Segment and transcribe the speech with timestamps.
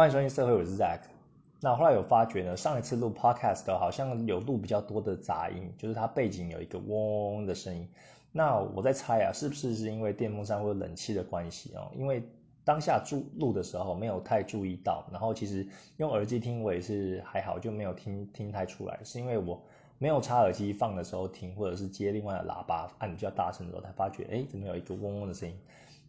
[0.00, 1.00] 欢迎收听社会，我是 Zack。
[1.60, 7.86] 那后来有发觉呢，上一次录 Podcast 好像有录比较多的杂音，就是它背景有一个嗡嗡的声音。
[8.32, 11.92] 那我在猜啊，是不是是因为电风扇或冷气的关系哦？
[11.94, 12.22] 因为
[12.64, 15.68] 当下注录的时候没有太注意到，然后其实
[15.98, 19.62] 用耳机听我也是还好，就没有听听太出来，是因为我
[19.98, 25.54] 没有插耳机放的时候听，或者是接另外的喇叭按比较大声的时候才发觉，哎，怎么有一个嗡嗡的声音？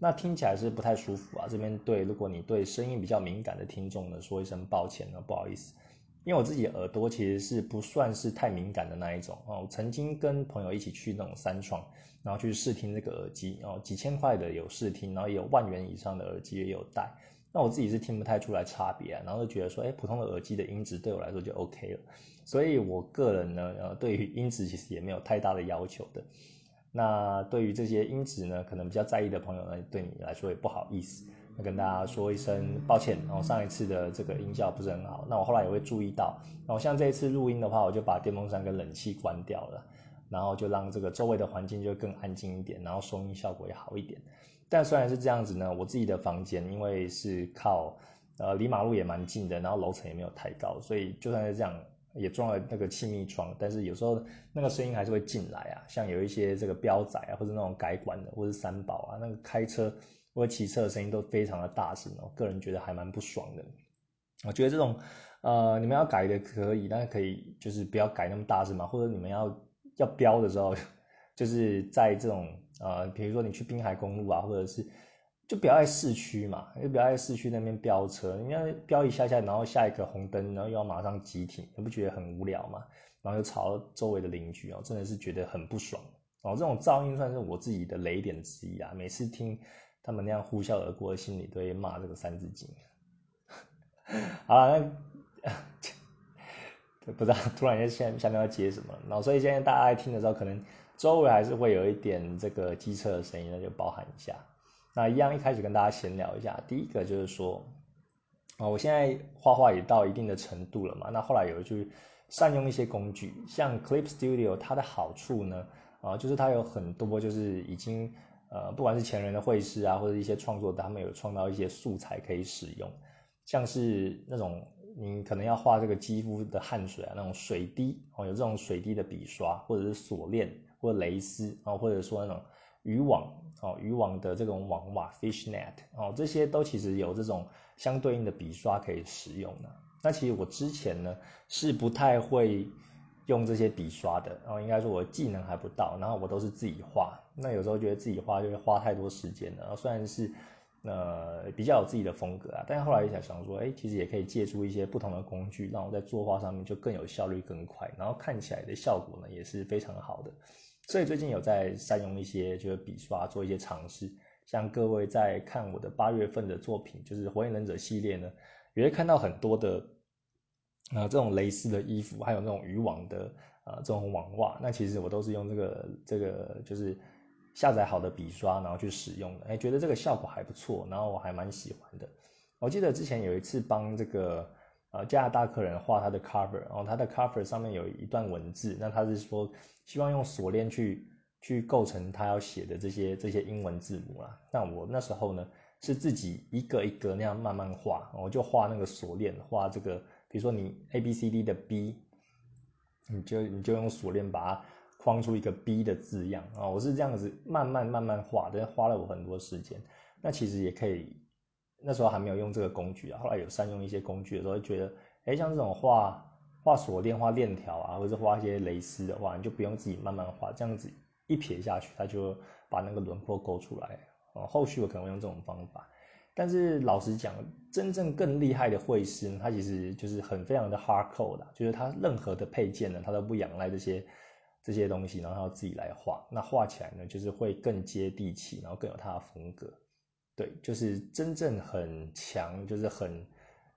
[0.03, 1.45] 那听起来是不太舒服啊。
[1.47, 5.75] 这边对，如果你对声音比较敏感的听众呢，说一声抱歉呢，不好意思。
[6.23, 9.67] 因为我自己耳朵其实是不算是太敏感的那一种哦。
[9.69, 11.85] 曾经跟朋友一起去那种三创，
[12.23, 17.07] 然后去试听这个耳机哦，几千块的有试听，然后也有万元以上的耳机也有戴。
[17.51, 21.99] 那我自己是听不太出来差别啊，然后就觉得说，哎，普通的耳机的音质对我来说就 OK 了。
[22.43, 26.23] 所以我个人呢，呃，对于音质其实也没有太大的要求的。
[26.93, 31.25] 那对于这些音质呢，可能比较在意的朋友呢，对你来说也不好意思，
[31.57, 33.17] 要跟大家说一声抱歉。
[33.27, 36.37] 然后上一次的这个音效不是很好，那我后来也会注意到。
[36.67, 39.85] 然后像这一次录音的话，我就把电风扇跟冷气关掉了，
[40.29, 44.19] 然后就让这个周围的环境就更安静一点，然后收音效果也好一点。
[44.67, 47.95] 但虽然是这样子呢，我自己的房间因为是靠
[48.37, 51.73] 呃离马路也蛮近的，然后楼层也没有太高，所以就算是这样。
[52.13, 59.93] 也装了那个气密窗，但是有时候那个声音还是会进来啊，像有一些这个标仔啊，或者那种改管的，或者三宝啊，那个开车
[60.33, 63.63] 或者骑车的声音都非常的大声哦，个人觉得还蛮不爽的。
[64.45, 64.95] 我觉得这种
[65.41, 69.59] 呃，你们要改的可以，但是可以就是不要改那么大声嘛，或者你们要
[69.97, 70.75] 要标的时候，
[71.35, 72.47] 就是在这种
[72.79, 74.85] 呃，比如说你去滨海公路啊，或者是。
[75.51, 82.81] 就不要在市区嘛，就不要在市区那边飙车，你要飙一下下，然后下一个红灯，然后又要马上急停，你不觉得很无聊吗？
[83.21, 86.01] 然后又吵周围的邻居哦，真的是觉得很不爽
[86.43, 86.55] 哦。
[86.55, 89.59] 这种噪音算是我自己的雷点之一啊，每次听
[90.01, 92.69] 他们那样呼啸而过，心里都会骂这个三字经。
[94.47, 94.89] 好了，
[97.03, 100.63] 那 不知道突然间下下面要接什么，然后所以现在大家在听的时候，可能
[100.95, 104.33] 周围还是会有一点这个机车的声音，那就包含一下。
[104.93, 106.61] 那一样，一开始跟大家闲聊一下。
[106.67, 107.65] 第一个就是说，
[108.57, 111.09] 啊，我现在画画也到一定的程度了嘛。
[111.09, 111.89] 那后来有去
[112.27, 115.65] 善用一些工具，像 Clip Studio，它的好处呢，
[116.01, 118.13] 啊，就是它有很多就是已经
[118.49, 122.91] 呃，不管是前人的绘师啊，或者一些创作，他们有创造一些素材可以使用，
[123.45, 132.43] 像是那种你可能要画这个肌肤的汗水啊，那种水滴哦，有这种水滴的笔刷，或者是锁链或蕾丝啊，或者说那种。
[132.83, 133.31] 渔网
[133.61, 137.45] 哦，渔网的这种网袜 （fish net） 哦，这些都其实有这种
[137.77, 139.69] 相对应的笔刷可以使用的。
[140.01, 141.15] 那其实我之前呢
[141.47, 142.67] 是不太会
[143.27, 147.19] 用这些笔刷的，然后应该说我技能还不到，然后我都是自己画。
[147.35, 149.61] 那有时候觉得自己画就会花太多时间了。
[149.61, 150.31] 然后虽然是
[150.81, 160.31] 呃比较有自己的风格啊，但是后来也想说，哎，其实也可以借助一些不同的工具，让我在作画上面就更有效率、更快，然后看起来的效果呢也是非常好的。
[160.91, 164.11] 所以最近有在善用一些就是笔刷做一些尝试，
[164.45, 168.29] 像各位在看我的八月份的作品，就是火影忍者系列呢，
[168.73, 169.81] 也会看到很多的
[170.93, 176.99] 啊这种蕾丝的衣服，还有那种渔网的啊这种网袜，那其实我都是用这个这个就是
[177.53, 182.09] 下载好的笔刷，然后去使用的，哎，觉得这个效果还不错，然后我还蛮喜欢的。
[182.59, 184.53] 我记得之前有一次帮这个
[184.91, 189.49] 呃加拿大客人画他的 cover，然后他的 cover 上面有一段文字，那他是说。
[189.91, 191.05] 希望用锁链去
[191.41, 194.39] 去构成他要写的这些这些英文字母啦。
[194.49, 195.45] 那我那时候呢
[195.81, 199.97] 是自己一个一个那样慢慢画，我就画那个锁链，画这个，
[200.29, 201.97] 比如说你 A B C D 的 B，
[203.09, 204.65] 你就你就用锁链把它
[204.97, 206.69] 框出一个 B 的字样啊。
[206.69, 209.77] 我是这样子慢慢慢慢画，但花了我很多时间。
[210.21, 211.21] 那其实也可以，
[211.83, 213.19] 那时候还没有用这个工具啊。
[213.21, 214.93] 后来有善用一些工具的时候，觉得，
[215.25, 216.25] 哎，像这种画。
[216.63, 220.87] 画锁链、画链条啊，或者画一些蕾丝的话，你就不用自己慢慢画，这样子
[221.25, 222.37] 一撇下去，它就
[222.69, 223.99] 把那个轮廓勾出来。
[224.33, 225.89] 哦，后续我可能会用这种方法。
[226.33, 227.33] 但是老实讲，
[227.73, 234.05] 真正更厉害的绘师，他其实就是很非常的 hardcore 的，就是他任何的配件呢，他都不仰赖这些
[234.63, 236.23] 这些东西，然后他要自己来画。
[236.29, 239.67] 那画起来呢，就是会更接地气，然后更有他的风格。
[240.35, 243.25] 对，就是真正很强，就是很。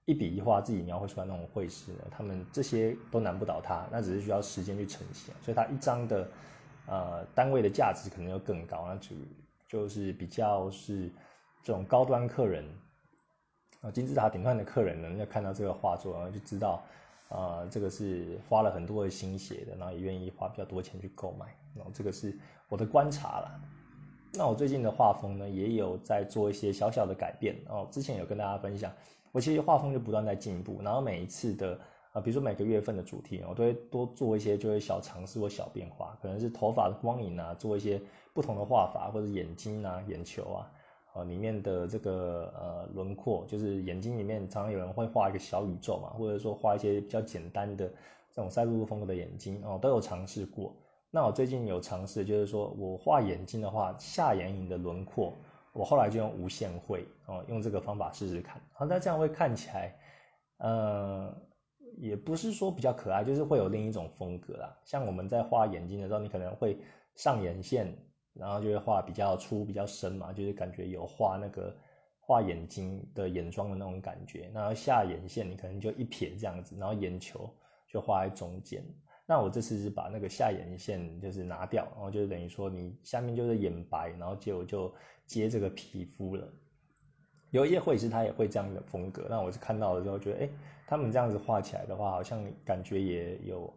[0.07, 6.29] 一笔一画自己描绘出来那种绘师呢，他们这些都难不倒他，那只是需要时间去呈现，所以他一张的
[6.87, 9.17] 呃单位的价值可能要更高，那就
[9.67, 11.11] 就是比较是
[11.63, 12.63] 这种高端客人
[13.81, 16.83] 啊金字塔顶端的客人呢，要看到这个画作，然后就知道
[17.31, 23.61] 啊这个是花了很多的心血的，然后也愿意花比较多钱去购买，然后这个是我的观察了。
[24.35, 28.93] 那我最近的画风呢，也有在做一些小小的改变哦，之前有跟大家分享。
[29.35, 31.77] 我其实画风就不断在进步，然后每一次的
[32.13, 38.01] 啊，比如说每个月份的主题，我都会多做一些，就会小尝试或小变化，可能是头发的光影啊，做一些
[38.33, 40.71] 不同的画法，或者眼睛啊、眼球啊，
[41.15, 47.89] 呃，里面的这个呃轮廓，就是眼睛里面常常有人会画一个小宇宙嘛，或者说画一些比较简单的
[48.31, 50.73] 这种赛璐璐风格的眼睛哦，都有尝试过。
[51.11, 55.33] 那我最近有尝试，就是说我画眼睛的话，下眼影的轮廓，
[55.75, 58.63] 我后来就用无限绘哦，用这个方法试试看。
[58.73, 59.99] 好，那这样会看起来，
[60.59, 61.37] 呃，
[61.99, 64.79] 也不是说比较可爱，就是会有另一种风格啦。
[64.85, 66.79] 像我们在画眼睛的时候，你可能会
[67.17, 67.93] 上眼线，
[68.35, 71.77] 然后就会画比较粗、比较深嘛，就是感觉有画那个
[72.21, 74.49] 画眼睛的眼妆的那种感觉。
[74.55, 77.53] 然后下眼线，你可能就一撇这样子，然后眼球
[77.89, 78.81] 就画在中间。
[79.27, 84.95] 那我这次是把那个下眼线就是拿掉，然后就等于说你下面就是眼白，然后就就
[85.27, 86.47] 接这个皮肤了。
[87.51, 90.49] 有一些绘师他也会这样的风格，那我是看到了之后觉得，哎，
[90.87, 93.73] 他们这样子画起来的话，好像感觉也有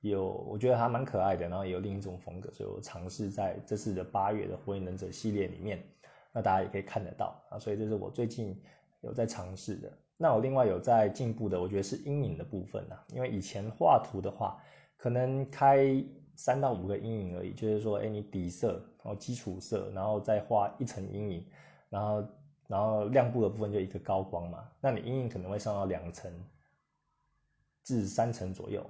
[0.00, 5.84] 有，我觉得还蛮可爱的，然后也有另一种风格，所以我尝试在这次的八月的火影忍者系列里面，
[6.32, 8.58] 那大家也可以看得到啊，所以这是我最近
[9.02, 9.92] 有在尝试的。
[10.16, 14.56] 那我另外有在进步的，我觉得是阴影的部分啊，因为以前画图的话。
[15.06, 16.04] 可能开
[16.34, 21.46] 三到五个阴影而已，就是说，哎，你底色，然后基础色，然后再画一层阴影，
[21.88, 22.28] 然后，
[22.66, 24.68] 然后亮部的部分就一个高光嘛。
[24.80, 26.28] 那你阴影可能会上到两层
[27.84, 28.84] 至三层左右，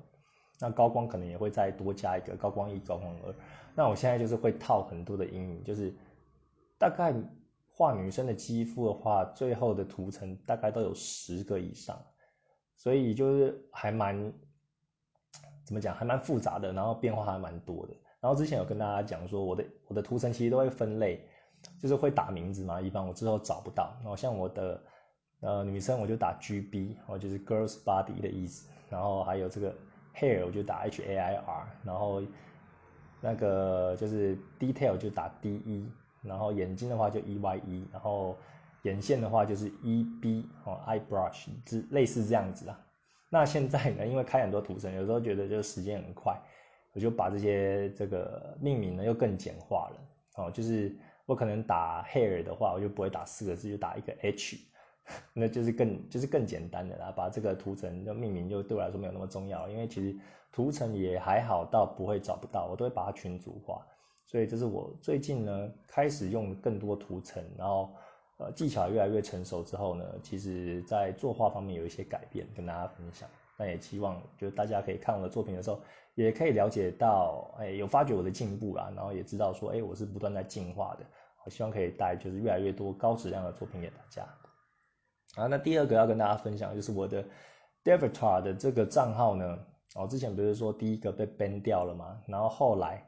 [0.58, 3.34] 那高光可能也会再多加一个高光一、高光二。
[3.74, 5.92] 那我现在就是会套很多的阴影，就是
[6.78, 7.12] 大概
[7.74, 12.02] 画女生的肌肤的话，最后的涂层大概都有十个以上，
[12.74, 14.32] 所以就是还蛮。
[15.66, 17.92] 怎么讲还蛮复杂的，然后变化还蛮多的。
[18.20, 21.20] 然后之前有跟大家讲说，我的我的图层其实都会分类，
[21.80, 23.94] 就是会打名字嘛，一般我之后找不到。
[24.00, 24.80] 然后像我的
[25.40, 28.68] 呃女生我就打 GB，然后就是 girls body 的意思。
[28.88, 29.74] 然后还有这个
[30.14, 32.22] hair 我就打 H A I R，然后
[33.20, 35.90] 那个就是 detail 就打 D E，
[36.22, 38.36] 然后眼睛的话就 E Y E，然后
[38.82, 42.80] 眼线的话就是 E B 哦 eye brush，之类似这样子啊。
[43.28, 44.06] 那现在呢？
[44.06, 46.40] 因为开很多图层，有时候觉得就是时间很快，
[46.93, 50.00] 我就把这些这个命名呢又更简化了。
[50.37, 50.96] 哦，就是
[51.26, 54.56] 我可能打 hair 的话，我就不会打四个字，就打一个 h，
[55.34, 57.12] 那就是更就是更简单的啦。
[57.17, 60.17] 把这个图层的命名就对我来说没有那么重要，因为其实
[60.52, 63.84] 图层也还好，到不会找不到，我都会把它群组化。
[64.25, 67.93] 所以这是我最近呢开始用更多图层，然后。
[68.38, 73.27] 呃，技巧越来越成熟之后呢，其实在作画方面有一些改变，跟大家分享。
[73.56, 75.81] 那也希望就是大家可以看我的作品的时候，
[76.17, 81.06] 也可以了解到，哎，有发觉我的进步啦，然后也知道说，哎，我是不断在进化的。
[81.47, 84.23] 我希望可以带就是越来越多高质量的作品给大家。
[85.37, 87.25] 啊，那第二个要跟大家分享就是我的
[87.83, 89.59] Devatar 的这个账号呢，
[89.94, 92.21] 我之前不是说第一个被 ban 掉了吗？
[92.27, 93.03] 然后后来。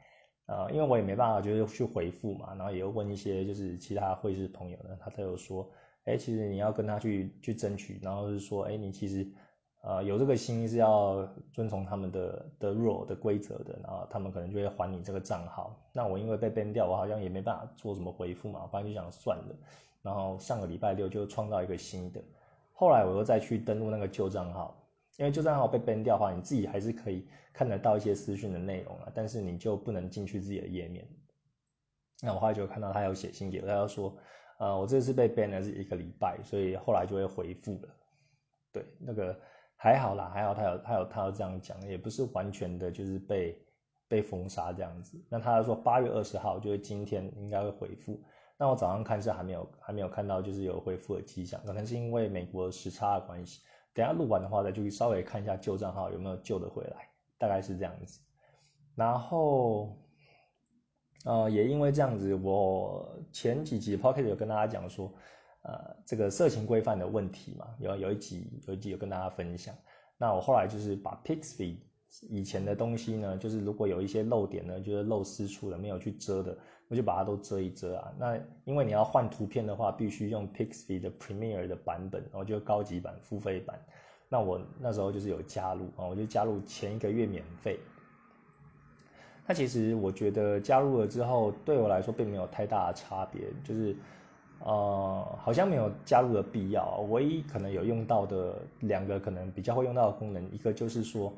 [0.49, 5.69] 呃，因为我也没办法，就是去回复嘛，然后也有问一些就是其他会师朋友呢，他都有说，
[6.07, 9.31] 哎，其实你要跟他去去争取，然后是说，哎，你其实
[9.83, 15.79] 呃有这个心是要遵从他们的的 rule 的规则的，然后他们可能就会还你这个账号。
[15.93, 19.55] 那我因为被 ban 掉，我好像也没办法做什么回复嘛，反正就想算了。
[20.01, 22.23] 然后上个礼拜六就创造一个新的，
[22.73, 24.75] 后来我又再去登录那个旧账号。
[25.19, 31.07] 因为就算号被 ban 掉的话，你自己还是可以看得到一些私讯的内容啊，但是你就不能进去自己的页面。
[32.23, 34.17] 那我后来就看到他有写信给我，他说，
[34.61, 37.89] 呃，我这次被 ban 了是一个礼拜，所以后来就会回复了。
[38.73, 39.37] 对，那个
[39.75, 43.61] 还好啦，还好他有他有他要这样讲，也不是完全的就是被
[44.07, 45.21] 被封杀这样子。
[45.29, 48.23] 那他说八月二十号就是今天应该会回复，
[48.57, 53.63] 那我早上看是还没有还没有看到就是有回复的迹象，可能是因为美国时差的关系。
[53.95, 58.21] 等下录完的话，再就稍微看一下旧账号有没有救得回来，大概是这样子。
[58.95, 59.97] 然后，
[61.25, 65.13] 呃，也因为这样子，我前几集 Pocket 有跟大家讲说，
[65.63, 69.75] 呃，这个色情规范的问题嘛，有有一集有一集有跟大家分享。
[70.17, 71.77] 那我后来就是把 Pixie
[72.29, 76.59] 以前的东西呢，就是如果有一些漏点呢，就是漏私处的，没有去遮的。
[76.89, 78.13] 我就把它都遮一遮啊。
[78.19, 83.79] 那因为你要换图片的话，必须用 Pixie 的 Premiere 的版本，然后就高级版、付费版。
[84.29, 87.79] 那我那时候就是有加入啊，我就加入前一个月免费。
[89.47, 93.97] 那其实我觉得加入了之后，对我来说并没有太大的差别，就是
[94.61, 97.01] 呃，好像没有加入的必要。
[97.11, 101.33] 唯一可能有用到的两个可能比较会用到的功能，一个就是说。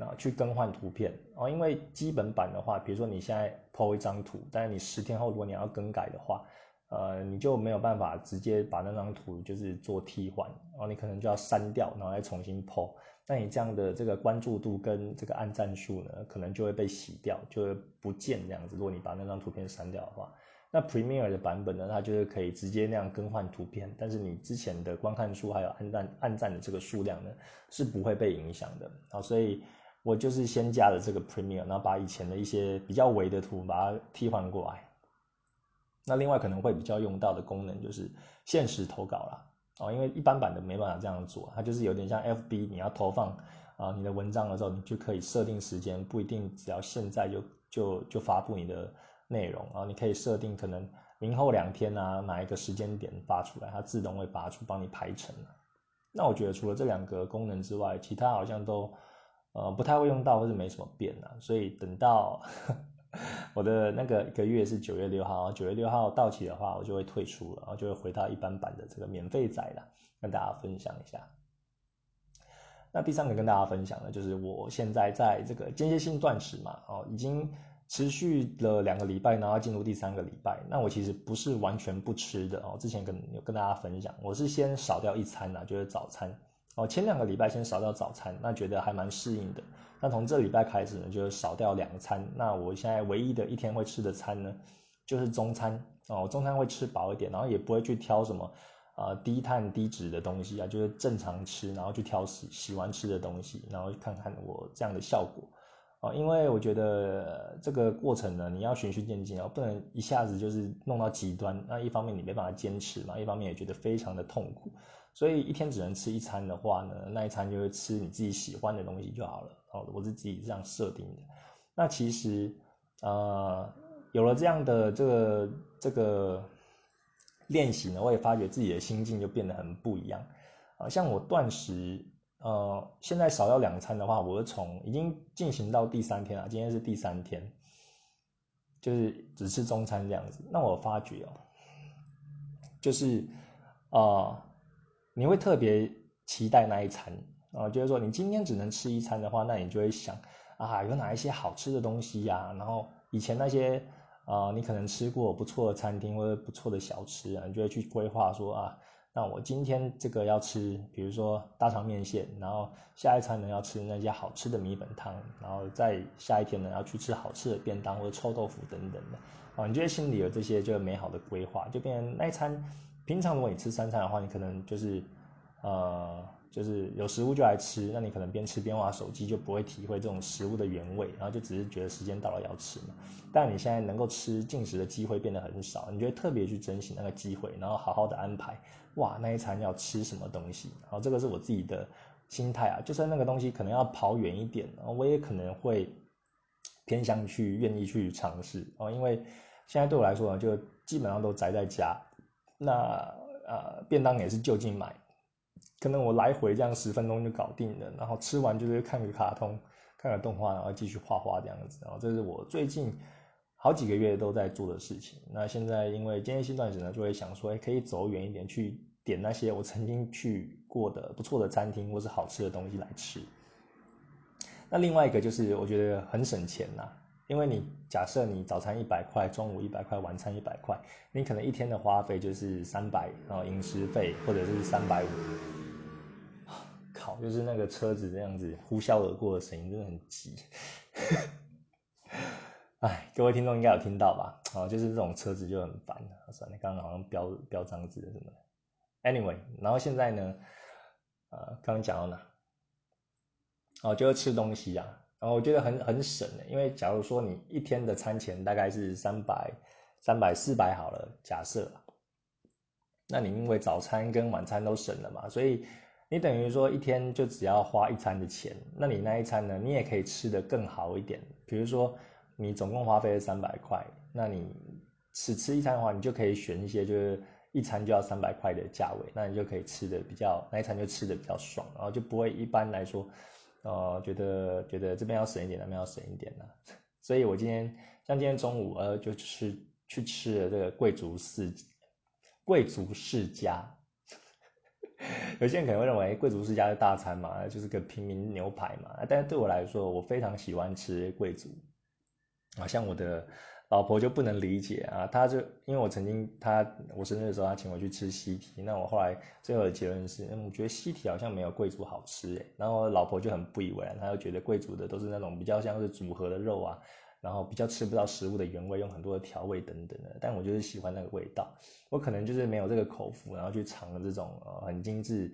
[0.00, 6.42] 那去更换图片哦，因为基本版的话，比如说你现在 po 一张图，但是你十天后如果你要更改的话，
[6.88, 12.94] 呃，你就没有办法直接把那张图就是做替换，然后你可能就要删掉，然后再重新 po。
[13.26, 18.74] 那你这样的这个关注度跟这个按赞数呢，可能就会被洗掉，就会不见这样子。
[18.74, 20.32] 如果你把那张图片删掉的话，
[20.72, 27.30] 那 Premiere 的版本呢，它就是可以直接那样更换图片，但是你之前的观看数还有按赞按赞的这个数量呢，
[27.70, 29.22] 是不会被影响的啊。
[29.22, 29.62] 所以
[30.02, 34.88] 我就是先加了这个 Premiere，然后把以前的一些比较微的图把它替换过来。
[36.06, 38.10] 那另外可能会比较用到的功能就是
[38.44, 39.44] 限时投稿啦，
[39.78, 43.36] 哦，因为一般版的没办法这样做，它就是有点像 FB，你要投放
[43.76, 48.92] 啊你的文章的时候，你就可以设定时间，不一定只要现在就就就发布你的
[49.28, 50.88] 内容啊，你可以设定可能
[51.18, 55.34] 明后两天啊哪一个时间点发出来，它自动会发出帮你排成。
[56.10, 58.90] 那我觉得除了这两个功能之外，其他好像都
[59.52, 62.42] 呃不太会用到或者没什么变啊，所以等到。
[63.54, 69.82] 我的那个一个月是九月六号，九月六号到期的话，我就会退出了，然后就会回到一般版的这个免费载了，
[70.20, 71.18] 跟大家分享一下。
[72.92, 77.52] 那第三个跟大家分享的，就是我现在在这个间歇性断食嘛，哦，已经
[77.88, 80.60] 持续了两个礼拜，然后进入第三个礼拜。
[80.68, 86.32] 那我其实不是完全不吃的哦，之前跟有跟大家分享，我是先少掉一餐呐，就是早餐。
[86.76, 89.62] 哦，前两个礼拜先少掉早餐，那觉得还蛮适应的。
[90.00, 92.26] 那从这礼拜开始呢，就少掉两餐。
[92.36, 94.54] 那我现在唯一的一天会吃的餐呢，
[95.04, 96.28] 就是中餐哦。
[96.30, 98.50] 中餐会吃饱一点，然后也不会去挑什么
[98.96, 105.44] 呃低碳低脂的东西啊，就是正常吃，然后去挑喜喜欢吃的东西，然后看看我这样的效果
[106.00, 106.14] 哦。
[106.14, 111.62] 因为我觉得这个过程呢，你要循序渐进哦，不能一下子就是弄到极端。
[111.68, 114.70] 那一方面你没办法坚持嘛，一方面也觉得非常的痛苦。
[115.20, 119.50] 所以一天只能吃一餐的话呢，那一餐就会吃你自己喜欢的东西就好了。
[119.72, 121.20] 哦，我是自己这样设定的。
[121.74, 122.50] 那其实，
[123.02, 123.70] 呃，
[124.12, 126.42] 有了这样的这个这个
[127.48, 130.24] 练习呢，我也发觉自己的心境就变得很不一样。
[130.78, 132.02] 啊，像我断食，
[132.38, 137.52] 呃，现在少要两餐的话，我是从已经进行到第三天了，今天是第三天，
[138.80, 140.42] 就是只吃中餐这样子。
[140.50, 141.40] 那我发觉哦，
[142.80, 143.22] 就是
[143.90, 144.46] 啊。
[145.14, 145.90] 你会特别
[146.24, 147.12] 期待那一餐
[147.52, 150.16] 啊，就是说你今天只能吃一餐的话，那你就会想
[150.56, 152.54] 啊，有哪一些好吃的东西呀？
[152.56, 153.82] 然后以前那些
[154.24, 158.78] 啊，你可能吃过不错的餐厅或者不错的小吃啊，你就会去规划说啊，
[159.12, 165.12] 那我今天这个要吃，比如说大肠面线，然后下一餐呢要吃那些好吃的米粉汤，
[165.42, 169.18] 然后再下一天呢要去吃好吃的便当或者臭豆腐等等的
[169.56, 172.64] 啊，你觉得心里有这些就美好的规划，就变成那一餐。
[173.10, 175.02] 平常如果你吃三餐的话，你可能就是，
[175.62, 182.94] 呃，就是有食物就来吃，那你可能边吃边玩手机，就不会体会这种食物的原味，然后就只是觉得时间到了要吃嘛。
[183.32, 188.56] 但你现在能够吃进食的机会变得很少，你就会特别去珍惜那个机会，然后好好的安排，
[188.94, 190.70] 哇，那一餐要吃什么东西？
[190.82, 191.84] 然后这个是我自己的
[192.28, 195.92] 心态啊，就算那个东西可能要跑远一点，我也可能会
[196.84, 199.20] 偏向去愿意去尝试哦，因为
[199.66, 202.00] 现在对我来说呢，就基本上都宅在家。
[202.62, 203.14] 那
[203.46, 204.94] 呃，便当也是就近买，
[205.80, 209.58] 可能我来回这样十分钟就搞定了，然后吃完就是看个卡通，
[209.96, 212.92] 看个动画，然后继续画画这样子，然后这是我最近
[213.56, 215.18] 好几个月都在做的事情。
[215.32, 223.20] 那现在因为今天新段子呢，就会想说，哎，可以走远一点，去点那些我曾经去过的不错的餐厅或是好吃的东西来吃。
[224.68, 226.86] 那另外一个就是我觉得很省钱呐。
[227.30, 230.76] 因为你假设你早餐一百块，中午一百块，晚餐一百块，
[231.12, 235.06] 你可能一天的花费就是三百，然后饮食费或者是三百五。
[236.92, 240.42] 靠，就是那个车子这样子呼啸而过的声音真的很急。
[242.80, 244.42] 哎，各位听众应该有听到吧？
[244.56, 245.96] 哦，就是这种车子就很烦。
[246.32, 249.08] 算了，刚刚好像标标脏字什么的。
[249.08, 250.34] Anyway，然后现在呢，
[251.28, 252.20] 呃，刚刚讲到哪？
[253.84, 254.84] 哦，就是吃东西呀。
[255.20, 259.52] 然后我觉得很很省的，因为假如说你一天的餐钱大概是三百、
[260.00, 261.70] 三百、四百好了，假设，
[263.06, 265.66] 那你因为早餐跟晚餐都省了嘛，所以
[266.08, 271.20] 你等于说一天就只要花一餐的钱，那你那一餐呢，你也可以吃得更好一点。
[271.44, 271.94] 比如说
[272.34, 273.84] 你总共花费了三百块，
[274.14, 274.50] 那你
[275.12, 277.22] 只吃一餐的话，你就可以选一些就是
[277.52, 283.06] 一餐就要三百块的价位，那你就可以吃的比较那一餐就吃的比较爽，然后就不会一般来说。
[283.62, 286.44] 哦，觉得觉得这边要省一点，那边要省一点呢，
[287.02, 287.76] 所以我今天
[288.06, 289.54] 像今天中午呃，就吃
[289.88, 291.52] 去吃了这个贵族世
[292.44, 293.64] 贵族世家，
[295.40, 301.50] 有些人可能会认为贵族世家是大餐嘛，就是个平民牛排嘛，但是对我来说，我非常喜欢吃贵族，
[302.58, 303.26] 啊，像我的
[303.70, 316.78] 老婆就不能理解啊，她就因为我曾经她我生日的时候，她请我去吃西提，那我后来最后的结论是，嗯，我觉得西提好像没有贵族好吃诶，然后老婆就很不以为然，她就觉得贵族的都是那种比较像是组合的肉啊，
[317.20, 321.48] 然后比较吃不到食物的原味，用很多的调味等等的，但我就是喜欢那个味道，
[321.90, 325.32] 我可能就是没有这个口福，然后去尝了这种呃很精致。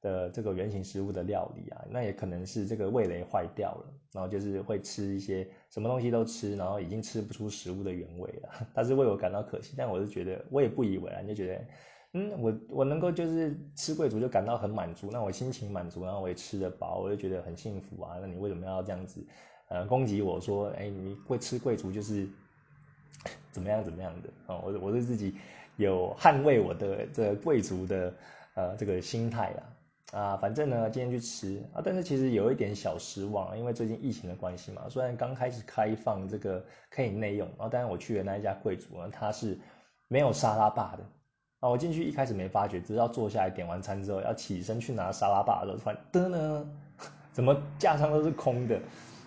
[0.00, 8.48] 的这个原型食物的料理啊，那也可能是这个味蕾坏掉了，然后就是会吃一些什么东西都吃，然后已经吃不出食物的原味了。
[8.74, 11.64] 他是为我感到可惜，但我是觉得我也不以为然，就觉得，
[12.12, 18.18] 嗯，我我能够就是吃贵族就感到很满足，那我心情满足，然后我也吃得饱，我就觉得很幸福啊。
[18.20, 19.26] 那你为什么要这样子，
[19.68, 22.28] 呃，攻击我说，哎，你会吃贵族就是
[23.50, 24.60] 怎么样怎么样的啊？
[24.64, 25.34] 我我是自己
[25.76, 28.14] 有捍卫我的这贵族的
[28.54, 29.62] 呃这个心态啦。
[30.12, 39.58] 啊，反正呢，今天去吃啊，但是其实有一点小失望，因为最近疫情的关系嘛，虽然刚开始开放这个可以内用，然后但是我去的那一家贵族呢，它是
[40.08, 41.04] 没有沙拉霸的
[41.60, 46.70] 啊，我进去一开始没发觉，直到坐下来点完餐之后要起身去拿沙拉霸的时候，突然的呢，
[47.30, 48.80] 怎么架上都是空的，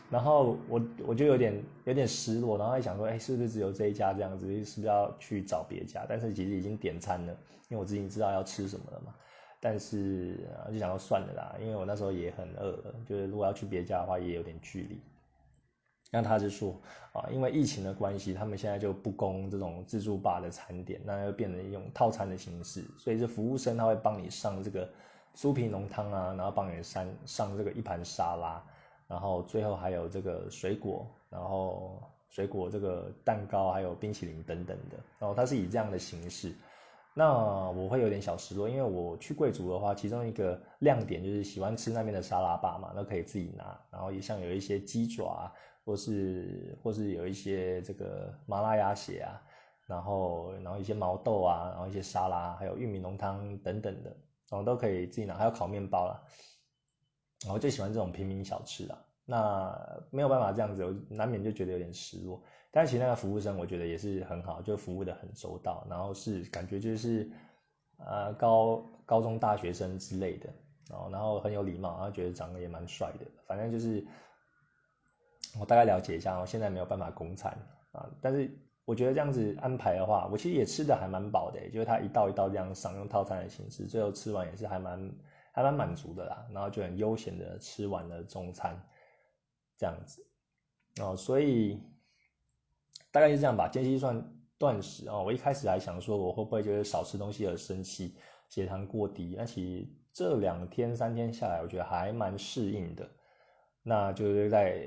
[0.09, 6.07] 然后我我就有点有点失落，然后还想说，哎，是不是只有这一家这样子，是不是要去找别家？
[6.09, 7.33] 但是其实已经点餐了，
[7.69, 9.13] 因为我自己知道要吃什么了嘛。
[9.63, 10.35] 但是
[10.71, 12.75] 就想说算了啦，因为我那时候也很饿，
[13.07, 14.99] 就是如果要去别家的话也有点距离。
[16.13, 16.75] 那他就说
[17.13, 24.89] 啊，因为疫情的关系，他们现在就不供这种自助吧的餐点，那又变成用套餐的形式，所以这服务生他会帮你上这个
[25.35, 28.61] 酥皮浓汤啊，然后帮你上上这个一盘沙拉，
[29.07, 36.51] 然后最后还有这个水果，然后水果这个蛋糕还有冰淇淋等等的，然后它是以这样的形式。
[37.13, 37.33] 那
[37.71, 45.51] 我会有点小失落，因为我去贵族的话，其中一个亮点就是喜欢吃那边的沙拉吧嘛，那可以自己拿，然后也像有一些鸡爪，啊
[45.83, 49.41] 或是或是有一些这个麻辣鸭血啊，
[49.87, 54.09] 然后然后一些毛豆啊，然后一些沙拉，还有玉米浓汤等等的，
[54.49, 56.23] 然后都可以自己拿，还有烤面包啦。
[57.51, 62.41] 我最喜欢这种平民小吃啊，那没有办法这样子，我难免就觉得有点失落。
[62.73, 67.29] 但其实那个服务生我觉得也是很好，就服务的很周到，然后是感觉就是，
[67.97, 70.49] 呃高高中大学生之类的，
[70.89, 74.07] 然后然后很有礼貌，然后觉得长得也蛮帅的，反正就是
[75.59, 77.51] 我大概了解一下，我现在没有办法供餐
[77.91, 78.49] 啊，但是
[78.85, 85.11] 我觉得这样子安排的话，我其实也吃的还蛮饱的，就是他一道一道这样上用套餐的形式，最后吃完也是还蛮
[85.51, 88.81] 还蛮满足的啦，然后就很悠闲的吃完了中餐，
[89.77, 90.25] 这样子
[91.01, 91.83] 哦，所以。
[93.11, 95.21] 大概是这样吧，间歇算断食啊。
[95.21, 98.15] 我一开始还想说，我会不会就是少吃东西而生气，
[98.49, 99.35] 血糖过低？
[99.37, 103.09] 那其实这两天三天下来，我觉得还蛮适应的。
[103.83, 104.79] 那就是在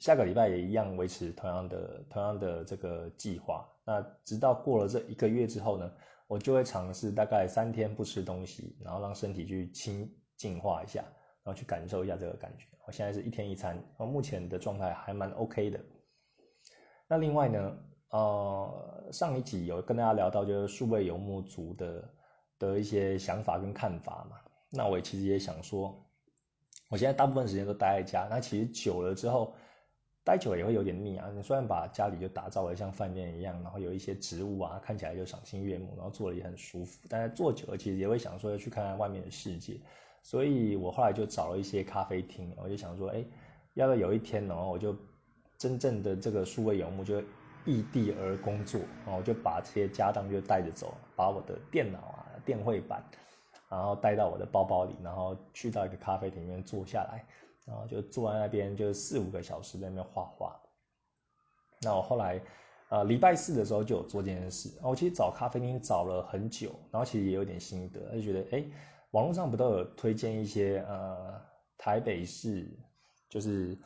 [0.00, 3.68] 下个礼拜也一样维持同样的同样的这个计划。
[3.84, 5.90] 那直到过了这一个月之后呢，
[6.26, 11.00] 我就会尝试大概三天不吃东西，然后让身体去清净化一下，
[11.44, 12.66] 然后去感受一下这个感觉。
[12.86, 15.80] 我现在是一天一餐，我目前的状态还蛮 OK 的。
[17.12, 17.76] 那另外呢，
[18.10, 22.08] 呃，上一集有跟大家聊到就是数位游牧族的
[22.56, 24.36] 的一些想法跟看法嘛。
[24.70, 26.00] 那我其实也想说，
[26.88, 29.52] 我现在大部分时间都待在家，那其实久了之后，
[30.22, 31.28] 待久了也会有点腻啊。
[31.34, 39.80] 你虽然把家里就打造的像饭店一样，然后有一些植物啊，看起来就赏心悦目，然后坐的也很舒服，但是坐久了其实也会想说要去看看外面的世界。
[40.22, 43.24] 所以我后来就找了一些咖啡厅，我就想说，哎，
[43.74, 44.96] 要不有一天呢，我就。
[45.60, 47.22] 真正的这个数位游牧就
[47.66, 53.04] 异地而工作，然后就把这些家当就带着走，把我的电脑啊、电绘板，
[53.68, 57.26] 然后带到我的包包里，然后去到一个咖啡厅里面坐下来，
[57.66, 60.58] 然后就坐在那边就四五个小时在那边画画。
[61.82, 62.40] 那我后来，
[62.88, 64.70] 呃，礼拜四的时候就有做这件事。
[64.82, 68.64] 我其实找咖啡厅找了很久，然后其实也有点心得，就觉得，哎，
[69.10, 71.38] 网络上不都有推荐一些呃
[71.76, 72.66] 台北市，
[73.28, 73.78] 就是。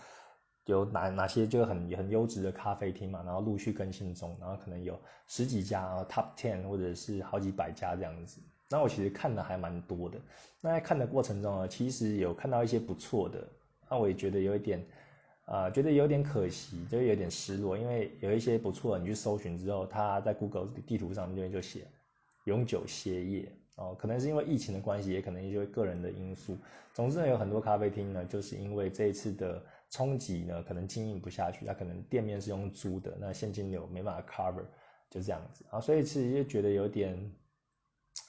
[0.67, 8.41] 有哪哪些就很很优质的咖啡厅嘛，然后陆续更新中，然后可能有十几家啊，top ten 或者是好几百家这样子。
[8.71, 10.19] 那我其实看的还蛮多的。
[10.63, 13.47] 那在看的过程中呢，其实有看到一些不错的，
[13.91, 14.83] 那我也觉得有一点，
[15.45, 21.87] 啊，觉得有点可惜，就有点失落，因为有一些不错，你去搜寻之后，它在 Google 地图上面就写
[22.45, 26.57] 永久歇业哦，可能是因为疫情的关系，也可能因为个人的因素。
[26.95, 29.63] 总之呢，有很多咖啡厅呢，就是因为这一次的。
[29.91, 34.65] 冲击呢，可能经营不下去，他可能店面是用租的，那现金流没办法 cover，
[35.09, 37.33] 就这样子啊，所以其实就觉得有点，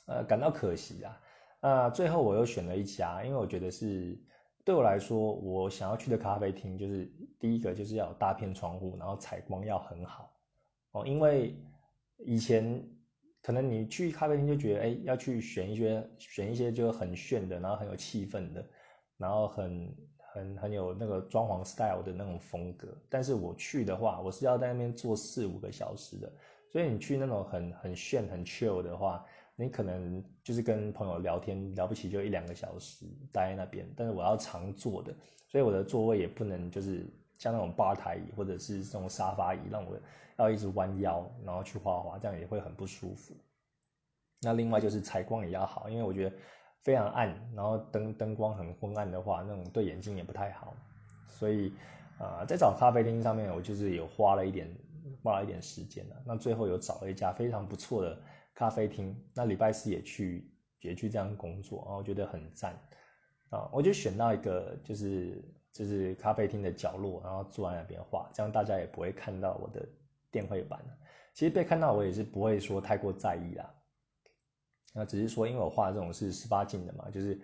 [0.08, 1.22] 呃，感到可惜啊。
[1.62, 4.16] 那最后我又选了一家，因为我觉得是
[4.64, 10.32] 对我来说，我想要去的咖啡厅，就是第一个就是要有大片窗户，然后采光要很好
[10.92, 11.56] 哦，因为
[12.20, 12.88] 以前
[13.42, 18.64] 可能你去咖啡厅就觉得，哎，要去选一些选一些就很炫的，然后很有气氛的，
[19.18, 19.96] 然后很
[20.36, 22.88] 很很有那个装潢 style 的那种风格。
[23.10, 26.32] 但是我去的话，我是要在那边坐四五个小时的，
[26.70, 29.26] 所以你去那种很很炫很 chill 的话。
[29.58, 35.16] 你可能就是跟朋友聊天，了不起就一两个小时待在那边，但是我要常坐的，
[35.48, 39.98] 所以我的座位也不能就是像那种吧台椅或者是这种沙发椅，让我
[40.36, 43.34] 要一直弯腰然后去画画，这样也会很不舒服。
[44.42, 46.36] 那另外就是采光也要好，因为我觉得
[46.86, 50.74] 非常暗，然后灯灯光很昏暗的话，那种对眼睛也不太好。
[51.28, 51.74] 所以
[52.18, 54.70] 啊，在找咖啡厅上面，我就是有花了一点
[55.22, 56.16] 花了一点时间的。
[56.26, 58.18] 那最后有找了一家非常不错的。
[58.54, 62.74] 咖啡厅，那礼拜四也去，也去这样工作，然后觉得很赞
[63.50, 63.70] 啊！
[63.74, 65.44] 我就选到一个，就是
[65.74, 69.86] 就是咖啡厅的角落，然后坐在那边画，这样大家也不会看到我的
[70.32, 70.80] 电绘板。
[71.34, 73.75] 其实被看到我也是不会说太过在意啦，
[74.96, 77.40] 那只是说因为我画的这种是十八禁的嘛，就是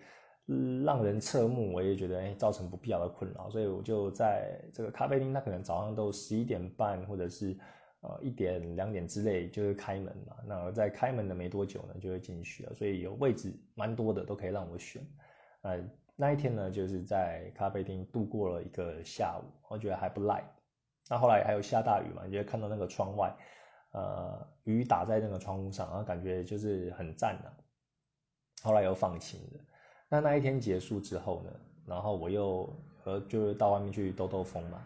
[0.85, 7.57] 让人侧目，我也觉得哎造成不必要的困扰，所以我就在这个咖啡厅，它可能早上都十一点半或者是。
[8.03, 10.35] 呃，一点两点之类就是开门嘛。
[10.43, 12.73] 那在开门的没多久呢，就会进去了。
[12.73, 15.05] 所以有位置蛮多的，都可以让我选。
[15.61, 15.79] 呃，
[16.15, 20.43] 那一天呢，就是在咖啡厅度过了一个下午，我觉得还不赖。
[21.11, 23.31] 那后来还有下大雨嘛，你就看到那个窗外，
[23.91, 27.51] 呃，雨打在那个窗户上，然后感觉就是很赞的。
[28.63, 29.59] 后来又放晴了。
[30.07, 31.51] 那那一天结束之后呢，
[31.85, 32.71] 然后我又
[33.03, 34.81] 呃，就是到外面去兜兜风嘛。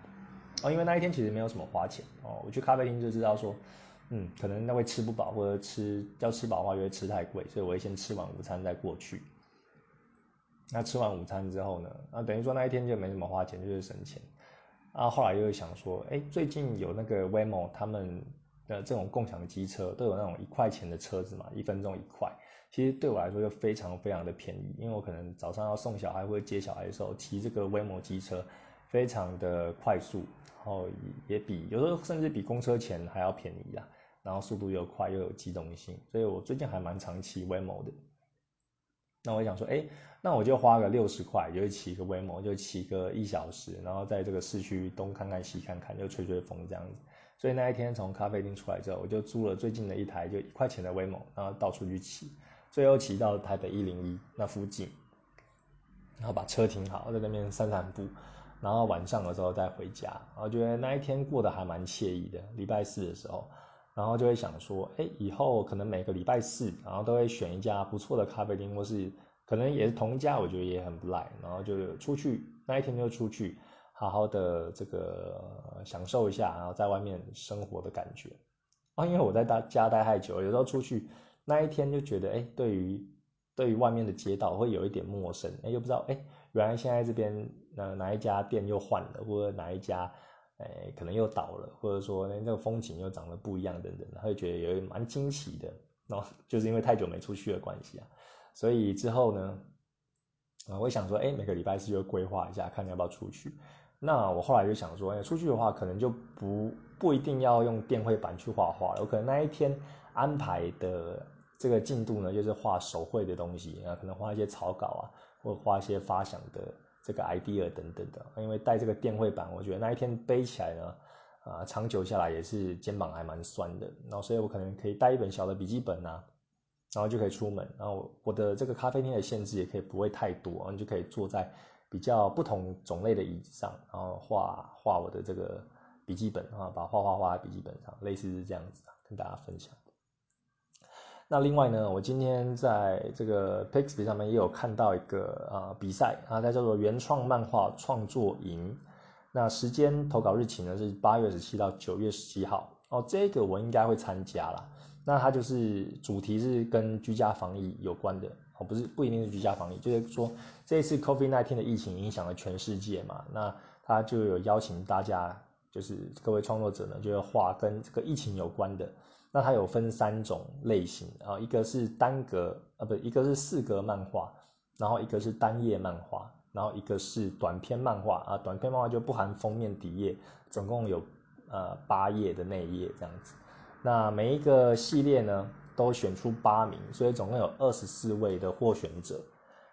[0.63, 3.53] 哦，因为那一天其实没有什么花钱哦，我去咖啡厅就知道说，
[4.09, 9.21] 嗯，可能那会吃不饱，或者吃要吃饱的话，就会吃太贵，所以我会先吃完午餐再过去。
[10.71, 14.21] 那吃完午餐之后呢，那等于说那一天就没什么花钱，就是省钱。
[14.93, 18.23] 啊，后来又想说，哎，最近有那个 Waymo 他们
[18.67, 22.31] 的这种共享的机车，都有那种一块钱的车子嘛，一分钟一块，
[22.71, 28.45] 其实对我来说就非常非常的便宜，因为我可能早上要送小孩或者接小孩的时候，骑这个 Waymo 机车，
[28.87, 30.23] 非常的快速。
[30.57, 30.89] 然后
[31.27, 33.87] 也比有时候甚至比公车钱还要便宜啊，
[34.23, 37.91] 然后速度又快又有机动性，所以我最近还蛮常骑 Waymo 的。
[39.23, 39.85] 那我想说，哎，
[40.21, 46.95] 那我就花个六十块，就骑个 Waymo，就骑个一小时，然后在这个市区东看看西看看，就吹吹风这样子。
[47.37, 52.31] 所以那一天从咖啡厅出来之后，我就租了最近的一台就一块钱的威猛然后到处去骑，
[52.71, 54.89] 最后骑到台北一零一那附近，
[56.17, 58.07] 然后把车停好，在那边散散步。
[58.61, 62.41] 然后晚上的时候再回家，然后觉得那一天过得还蛮惬意的。
[62.55, 63.47] 礼拜四的时候，
[63.93, 69.11] 然后就会想说，哎，以后可能每个礼拜四，然后都会选一家不错的咖啡厅，或是
[69.45, 71.29] 可能也是同一家，我觉得也很不赖。
[71.43, 73.59] 然后就出去那一天就出去，
[73.97, 75.41] 好好的这个
[75.85, 78.29] 享受一下，然后在外面生活的感觉。
[78.95, 81.07] 啊，因为我在大家待太久，有时候出去
[81.45, 83.01] 那一天就觉得，哎，对于
[83.55, 86.25] 对于外面的街道会有一点陌生，哎，又不知道，哎。
[86.51, 90.09] 原来现在这边哪哪一家店又换了，或者哪一家，
[90.59, 95.67] 诶可能又倒了，或者说那个风景又长得不一样等等，他就觉得有蛮惊奇的。
[96.07, 98.07] 然哦， 就是因为太久没出去的关系啊，
[98.53, 99.59] 所以之后呢，
[100.69, 103.57] 啊，我想说，哎，每个礼拜四就规划一下，看你要不要出去。
[103.99, 109.75] 那我后来就想说，哎，出去的话，可能就不不一定要用电绘板去画画了，我可能那一天
[110.13, 111.25] 安排的
[111.57, 115.03] 这个进度呢，就是画手绘的东西啊，可能画一些草稿啊。
[115.45, 120.95] 或画一些发想的这个 idea 等等的，因为带这个电绘板，我觉得那一天背起来呢，
[121.43, 123.85] 啊，长久下来也是肩膀还蛮酸的。
[124.09, 126.19] 然后，所以我可能可以带一本小的笔记本呐，
[126.95, 127.71] 然后就可以出门。
[127.77, 131.47] 然后我的这个咖啡厅的限制也可以不会太多，然后你就可以坐在
[131.95, 135.65] 比较不同种类的椅子上，然后画画我的这个
[136.05, 139.73] 笔记本啊，把画画画在笔记本上，类似是这样子跟大家分享。
[141.29, 148.77] 那另外呢，我今天在这个 Pixby 上面也有看到一个啊比赛啊，它叫做原创漫画创作营。
[149.31, 154.67] 那时间投稿日期呢是八月十七到九月十七号哦，这个我应该会参加啦。
[155.05, 160.31] 那它就是主题是跟居家防疫有关的哦，不是不一定是居家防疫，就是说
[160.65, 165.35] 这一次 COVID-19 的疫情影响了全世界嘛，那他就有邀请大家，
[165.71, 168.89] 就是各位创作者呢，就是画跟这个疫情有关的。
[169.31, 174.31] 那它有分三种类型啊，一个是单格啊，不，一个是四格漫画，
[174.77, 180.15] 然后一个是单页漫画，然后一个是短篇漫画啊，短篇漫画就不含封面底页，
[180.49, 181.03] 总共有
[181.49, 183.35] 呃八页的内页这样子。
[183.81, 189.19] 那每一个系列呢，都选出八名，所以总共有二十四位的获选者。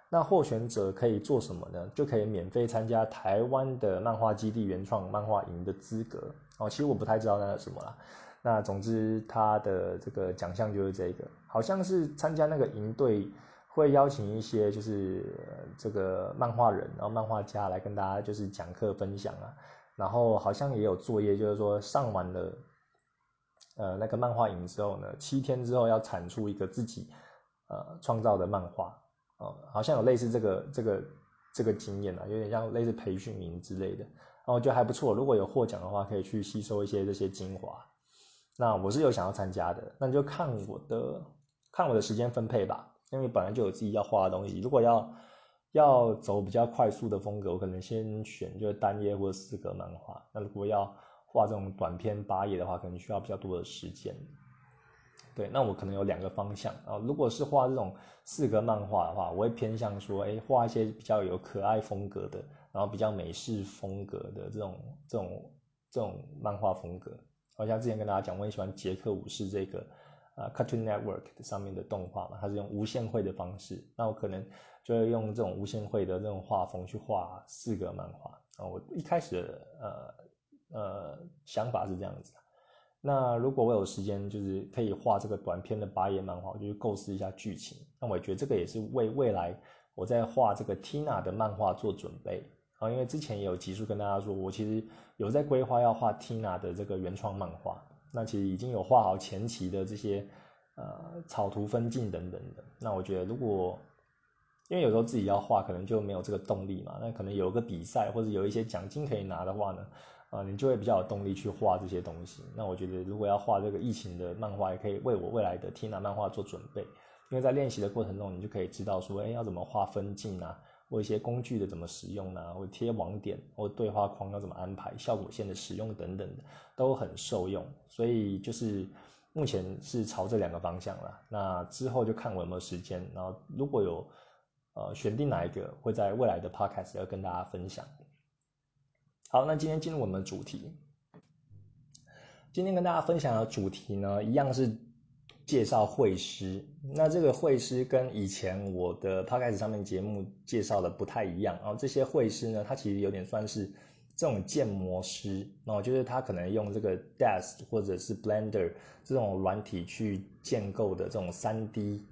[0.09, 1.89] 那获选者可以做什么呢？
[1.95, 6.69] 就可以免费参加台湾的漫画基地原创漫画营的资格哦。
[6.69, 7.97] 其实我不太知道那是什么啦。
[8.43, 13.27] 那总之他的这个奖项就是这个，好像是参加那个营队
[13.69, 15.25] 会邀请一些就是
[15.79, 19.49] 这个漫画人，然后漫画家来跟大家就是讲课分享啊，
[19.97, 22.53] 然后好像也有作业，就是说上完了
[23.77, 27.09] 呃那个漫画营之后呢，七天之后要产出一个自己
[27.69, 28.97] 呃创造的漫画，
[29.39, 31.05] 哦，好像有类似这个这个
[31.55, 37.79] 这个经验啊，有点像类似培训营之类的，然后我觉得还不错，如果有获奖的话，可以去吸收一些这些精华。
[38.59, 41.23] 那我是有想要参加的，那就看我的
[41.73, 44.61] 看我的时间分配吧，因为本来就有自己要画的东西。
[44.61, 45.15] 如果要
[45.73, 50.23] 要走比较快速的风格，我可能先选就是单页或者四格漫画。
[50.33, 50.95] 那如果要
[51.33, 54.15] 画这种短篇八页的话，可能需要比较多的时间。
[55.35, 56.99] 对，那我可能有两个方向啊。
[56.99, 62.39] 如果是画这种四格漫画的话，我会偏向说，哎，画一些比较有可爱风格的，
[62.71, 65.53] 然后比较美式风格的这种这种
[65.91, 67.11] 这种漫画风格。
[67.55, 69.87] 好像之前跟大家讲，我很喜欢杰克武士这个，
[70.37, 74.45] 呃，Cartoon Network 上面的动画嘛，它是用无限绘的方式，那我可能
[74.85, 78.67] 就会用这种无限绘的这种画风去画四个漫画啊。
[78.67, 80.13] 我一开始呃
[80.73, 82.33] 呃想法是这样子，
[83.01, 87.79] 那如果我有时间，就是可以画这个短篇的八页漫画，我就去构思一下剧情。
[88.01, 89.59] 那我觉得这个也是为未来
[89.95, 92.43] 我在画这个 Tina 的漫画做准备。
[92.79, 94.85] 啊，因为之前也有集数跟大家说，我其实
[95.17, 97.81] 有在规划要画 Tina 的这个原创漫画，
[98.11, 100.29] 那其实已经有画好前期的这些
[100.75, 102.65] 呃草图分镜等等的。
[102.81, 103.79] 那我觉得如果
[104.69, 106.99] 因为有时候自己要画，可能就没有这个动力嘛。
[107.01, 109.87] 那可能有个比赛或者有一些奖金可以拿的话呢，
[110.33, 112.43] 啊，你就会比较有动力去画这些东西。
[112.57, 116.81] 那我觉得如果要画这个疫情的漫画，也可以为我未来的 Tina 漫画做准备。
[117.31, 120.59] 因为在练习的过程中，你就可以知道说，哎，要怎么画分镜啊。
[120.91, 122.53] 或一些工具的怎么使用啊？
[122.53, 126.43] 或贴网点，或对话框要怎么安排，效果线的使用等等的，
[126.77, 127.65] 都很受用。
[127.89, 128.87] 所以就是
[129.33, 131.21] 目前是朝这两个方向了。
[131.31, 134.07] 那之后就看我有没有时间，然后如果有
[134.75, 137.87] 呃选定哪一个，会在未来的 podcast 要跟大家分享。
[139.35, 140.71] 好，那今天进入我们的主题。
[142.53, 144.77] 今天跟大家分享的主题呢，一样是。
[145.45, 146.65] 介绍绘师，
[146.95, 151.57] 那这个绘师跟以前我的 podcast 上面节目介绍的不太一样。
[151.57, 153.69] 然后这些绘师呢，他其实有点算是
[154.15, 162.07] 这种建模师，哦，就是他可能用这个 Dash 或者是 Blender 这种软体去建构的这种三 D，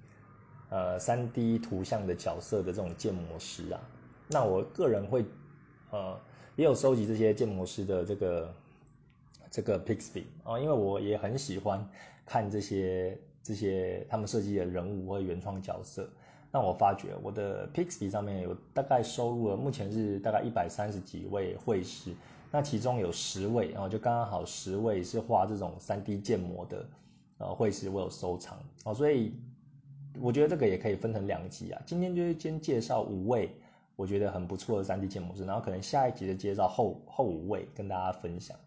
[0.69, 3.79] 呃，三 D 图像的角色的这种建模师啊。
[4.27, 5.23] 那我个人会，
[5.89, 6.19] 呃，
[6.61, 8.53] 也有收集这些建模师的这个
[9.49, 11.83] 这个 Pixby 啊，因为我也很喜欢。
[12.23, 16.07] 看这些这些他们设计的人物或原创角色，
[16.51, 22.13] 那我发觉我的 Pixie 上面有大概收录了，目前是大概一百三十几位绘师，
[22.51, 26.85] 那其中有十位，然后就刚刚好十位是画这种三 D 建模的
[27.39, 28.57] 呃绘师，我有收藏。
[28.85, 29.33] 哦，所以
[30.21, 33.49] 我觉得这个也可以分成两集啊，今天就是先介绍五位
[33.95, 38.57] 我觉得很不错的三 D 建模师，然后可能下一集的介绍后后五位跟大家分享。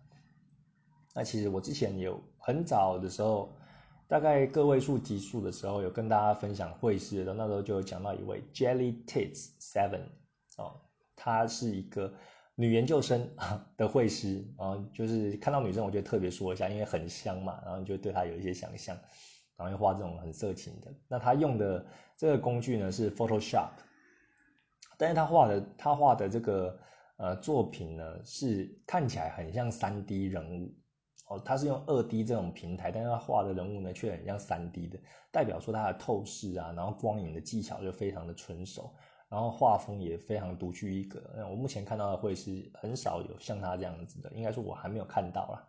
[1.15, 3.53] 那其实我之前有很早的时候，
[4.09, 10.03] 大概个位数级数的时候，有跟大家分享会师的，那时候就有讲到一位 Jelly Tits Seven
[10.57, 10.81] 哦，
[11.17, 12.13] 她是一个
[12.57, 13.31] 女研究生
[13.77, 18.97] 的会师然后，就是看到女生我就特别说一下，因为很香嘛，然后就对她有一些想象，
[19.57, 20.93] 然后又画这种很色情的。
[21.09, 23.71] 那她用的这个工具呢是 Photoshop，
[24.97, 26.79] 但是他画的他画的这个
[27.17, 30.75] 呃作品呢是看起来很像三 D 人物。
[31.29, 34.99] 哦，他是用二 D 这种平台，但是他画的人物呢却很像三 D 的，
[35.31, 38.95] 代表说他的透视啊，然后光影的技巧就非常的纯熟，
[39.31, 41.23] 然后画风也非常独具一格。
[41.35, 45.67] 那我目前看到的会是很少有像他这样子的，应该说我还没有看到啦。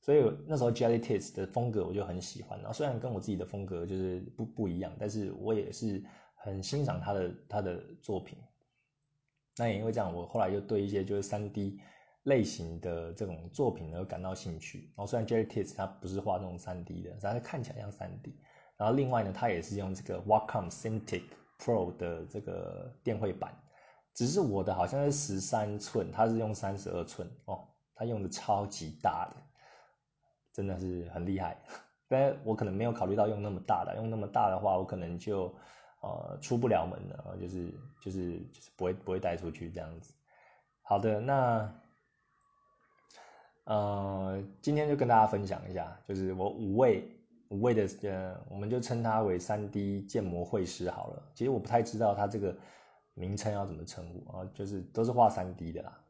[0.00, 6.02] 所以那时候 Jelly Tits 的风格我就很喜欢，然后虽然跟我自己的风格就是不不一样，但是我也是
[6.40, 8.36] 很欣赏他的他的作品。
[9.56, 11.80] 那也因为这样，我后来就对一些就是三 D。
[12.24, 14.92] 类型的这种作品呢感到兴趣。
[14.94, 18.38] 然后虽然 Jerry Tits 他不是画那种三 D 的，但是看起来像三 D。
[18.76, 21.22] 然后另外呢，他也是用这个 Wacom Cintiq
[21.58, 23.58] Pro 的这个电绘板，
[24.12, 29.42] 只是我的好像是十三寸，他是用三十二寸哦，他用的超级大的，
[30.52, 31.58] 真的是很厉害。
[32.06, 35.54] 但我可能没有考虑到用那么大的，用那么大的话，我可能就
[36.00, 40.12] 呃出不了门了，就是就是就是不会不会带出去这样子。
[40.82, 41.72] 好的，那。
[43.64, 47.08] 呃，今天就跟大家分享一下，就是我五位
[47.50, 51.22] 五位的呃，我们就称他为三 D 建模绘师好了。
[51.34, 52.56] 其实我不太知道他这个
[53.14, 56.00] 名称要怎么称呼啊，就是都是画三 D 的啦。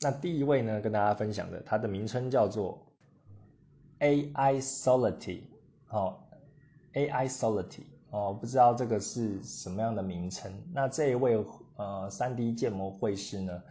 [0.00, 2.86] 那第一位呢，跟大家分享的，他的名称叫做
[3.98, 5.42] AI Solidity，
[5.90, 6.18] 哦
[6.94, 10.52] ，AI Solidity，哦，不知道这个是什么样的名称。
[10.72, 11.42] 那这一位
[11.76, 13.62] 呃三 D 建模绘师呢，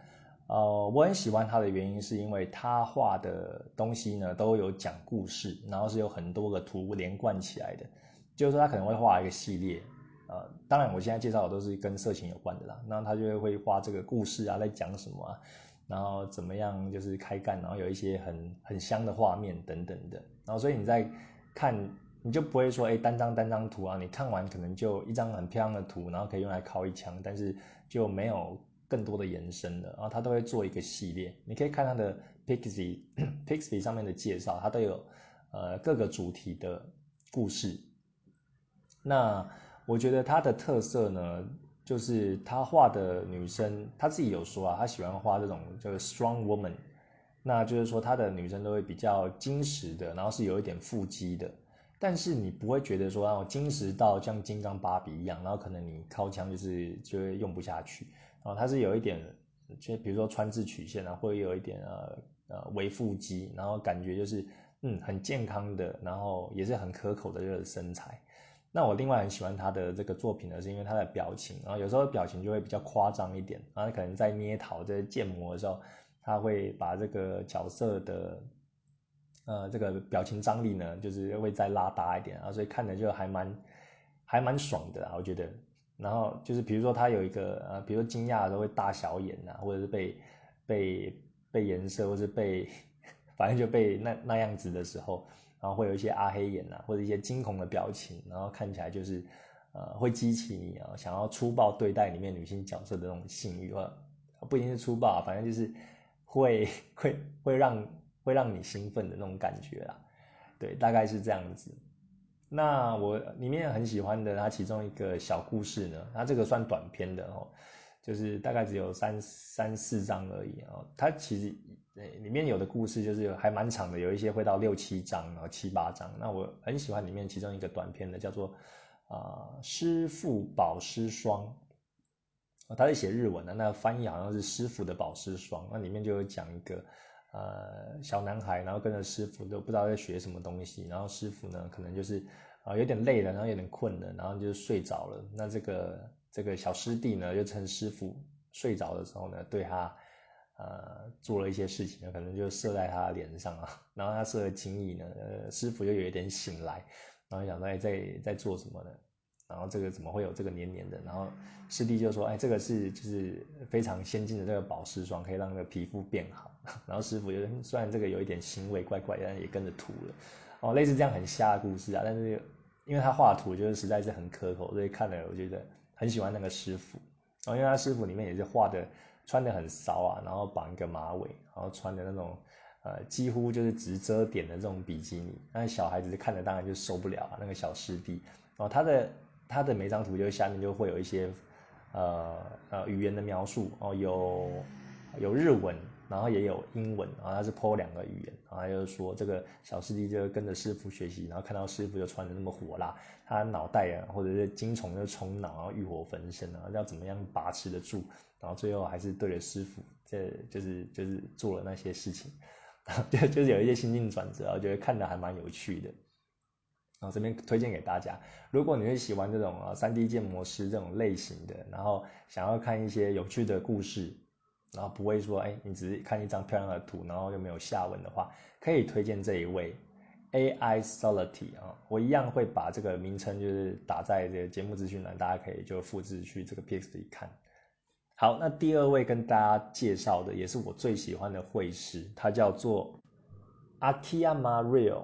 [0.48, 7.86] 呃，我很喜欢他的原因是因为他画的东西呢都有讲故事，然后是有很多个图连贯起来的。
[8.34, 9.80] 就是说他可能会画一个系列，
[10.26, 12.80] 呃，当然我现在介绍的都是跟色情有关的啦。
[12.88, 15.38] 那他就会画这个故事啊，在讲什么啊？
[15.86, 21.08] 然后怎么样，就是开干，然后有一些很很香的画面等等的，然后所以你在
[21.54, 21.76] 看，
[22.22, 27.54] 你就不会说，哎，单张单张图啊，你看完可能就一张很漂亮的图，然后可以用来敲一枪，但是
[27.88, 28.56] 就没有
[28.88, 29.88] 更多的延伸了。
[29.96, 33.00] 然后他都会做一个系列，你可以看他的 pixi
[33.46, 35.04] pixi 上面的介绍，他都有
[35.50, 36.84] 呃各个主题的
[37.30, 37.78] 故事。
[39.02, 39.46] 那
[39.84, 41.48] 我觉得他的特色呢？
[41.84, 46.70] 就是他画的女生，他自己有说啊，他喜欢画这种就是 strong woman，
[47.42, 51.50] 那就是说他的女生都会比较精实的，然后是有一点腹肌的，
[52.04, 58.08] 但是你不会觉得说啊，精实到像金刚芭比一样，然后可能你靠枪就是就会用不下去，
[58.42, 59.20] 然后它是有一点，
[59.78, 64.44] 就比如说川字曲线啊，会有一点呃呃微腹肌，然后感觉就是
[64.80, 68.20] 嗯很健康的，然后也是很可口的这个身材。
[68.72, 75.78] 那我另外很喜欢他的这个作品呢，是因为他的表情，然后有时候表情就会比较夸张一点，然后可能在捏陶、在建模的时候，
[76.20, 78.42] 他会把这个角色的，
[79.44, 83.62] 呃，这个表情张力呢，就是会再拉大一点啊，所以看着就还蛮
[84.24, 85.48] 还蛮爽的啊，我觉得。
[85.96, 90.16] 然后就是比如说他有一个呃，比如说惊讶的时候会大小眼呐，或者是被
[90.66, 92.68] 被被颜色，或是被
[93.36, 95.26] 反正就被那那样子的时候。
[95.60, 99.24] 然后会有一些阿黑眼呐，或者一些惊恐的表情，然后看起来就是，
[99.70, 103.88] 呃，会激起你啊想要粗暴对待里面女性角色的那种性欲，或
[104.50, 105.72] 不一定是粗暴，啊反正就是
[106.24, 107.86] 会会会让
[108.22, 109.98] 会让你兴奋的那种感觉啦。
[110.58, 111.70] 对，大概是这样子。
[112.48, 117.48] 那我里面很喜欢的，它其中一个小故事呢，它这个算短篇的哦，
[118.02, 121.56] 就是大概只有三三四章而已哦，它其实。
[121.94, 126.10] 里面有的故事就是还蛮长的，有一些会到六七章，然后七八章。
[126.18, 128.54] 那我很喜欢里面其中一个短篇的，叫做
[129.08, 131.54] 啊师傅保湿霜，
[132.78, 135.68] 他是写日文的，那翻译好像是师傅的保湿霜。
[135.70, 136.82] 那里面就有讲一个
[137.32, 142.24] 呃小男孩，然后跟着师傅都不知道在学什么东西，然后师傅呢可能就是
[142.62, 145.24] 啊有点累了，然后有点困了，然后就睡着了。
[145.36, 148.16] 那这个这个小师弟呢，就趁师傅
[148.52, 149.94] 睡着的时候呢，对他。
[150.58, 156.84] 呃，做了一些事情，可能就射在他脸上啊， 然后他射了精液呢，呃，师傅就有一点醒来，
[157.28, 158.90] 然后想在在在做什么呢？
[159.52, 160.98] 然后这个怎么会有这个黏黏的？
[161.04, 161.28] 然后
[161.68, 166.50] 师弟就说，哎，这个是就是非常先进的这个保湿霜，可以让那个皮肤变好。
[166.86, 170.14] 然后师傅就虽然这个有一点腥味怪怪，但也跟着涂了。
[170.60, 172.40] 哦，类似这样很瞎的故事啊，但是
[172.84, 176.98] 因为他画图就是实在是很可口，所以看了我觉得很喜欢那个师傅。
[177.44, 178.86] 然后因为他师傅里面也是画的。
[179.24, 182.36] 穿的很骚啊，然后绑一个马尾，然后穿的那种，
[182.82, 187.38] 呃，几乎就是只遮点的这种比基尼，那小孩子看着当然就受不了啊。
[187.38, 188.20] 那个小师弟，
[188.56, 189.08] 哦他的
[189.52, 191.30] 他的每张图就下面就会有一些，
[191.92, 192.38] 呃
[192.70, 194.50] 呃语言的描述哦，有
[195.20, 195.76] 有日文。
[196.08, 208.04] 然后也有英文，然后他是 PO 两个语言，然后就是说这个小师弟就跟着师傅学习，然后看到师傅就穿的那么火辣，他脑袋啊或者是精虫就冲脑，然后欲火焚身啊，要怎么样把持得住，
[208.38, 212.30] 然后最后还是对着师傅，这就是就是做了那些事情，
[213.08, 215.88] 就就是有一些心境转折，我觉得看的还蛮有趣的，
[217.02, 218.18] 然后这边推荐给大家，
[218.50, 224.16] 如果你是喜欢这种啊三 D 建模师这种类型的，然后想要看一些有趣的故事。
[224.74, 229.76] 然后不会说，哎，你只是看一张漂亮的图，然后又没有下文的话，可以推荐这一位
[230.30, 237.30] AI Solidity 啊，我一样会把这个名称就是打在这个节目资讯栏，大家可以就复制去这个 p i x 里看。
[238.14, 242.98] 好，那第二位跟大家介绍的也是我最喜欢的绘师，他叫做
[243.80, 245.02] Akia Mario。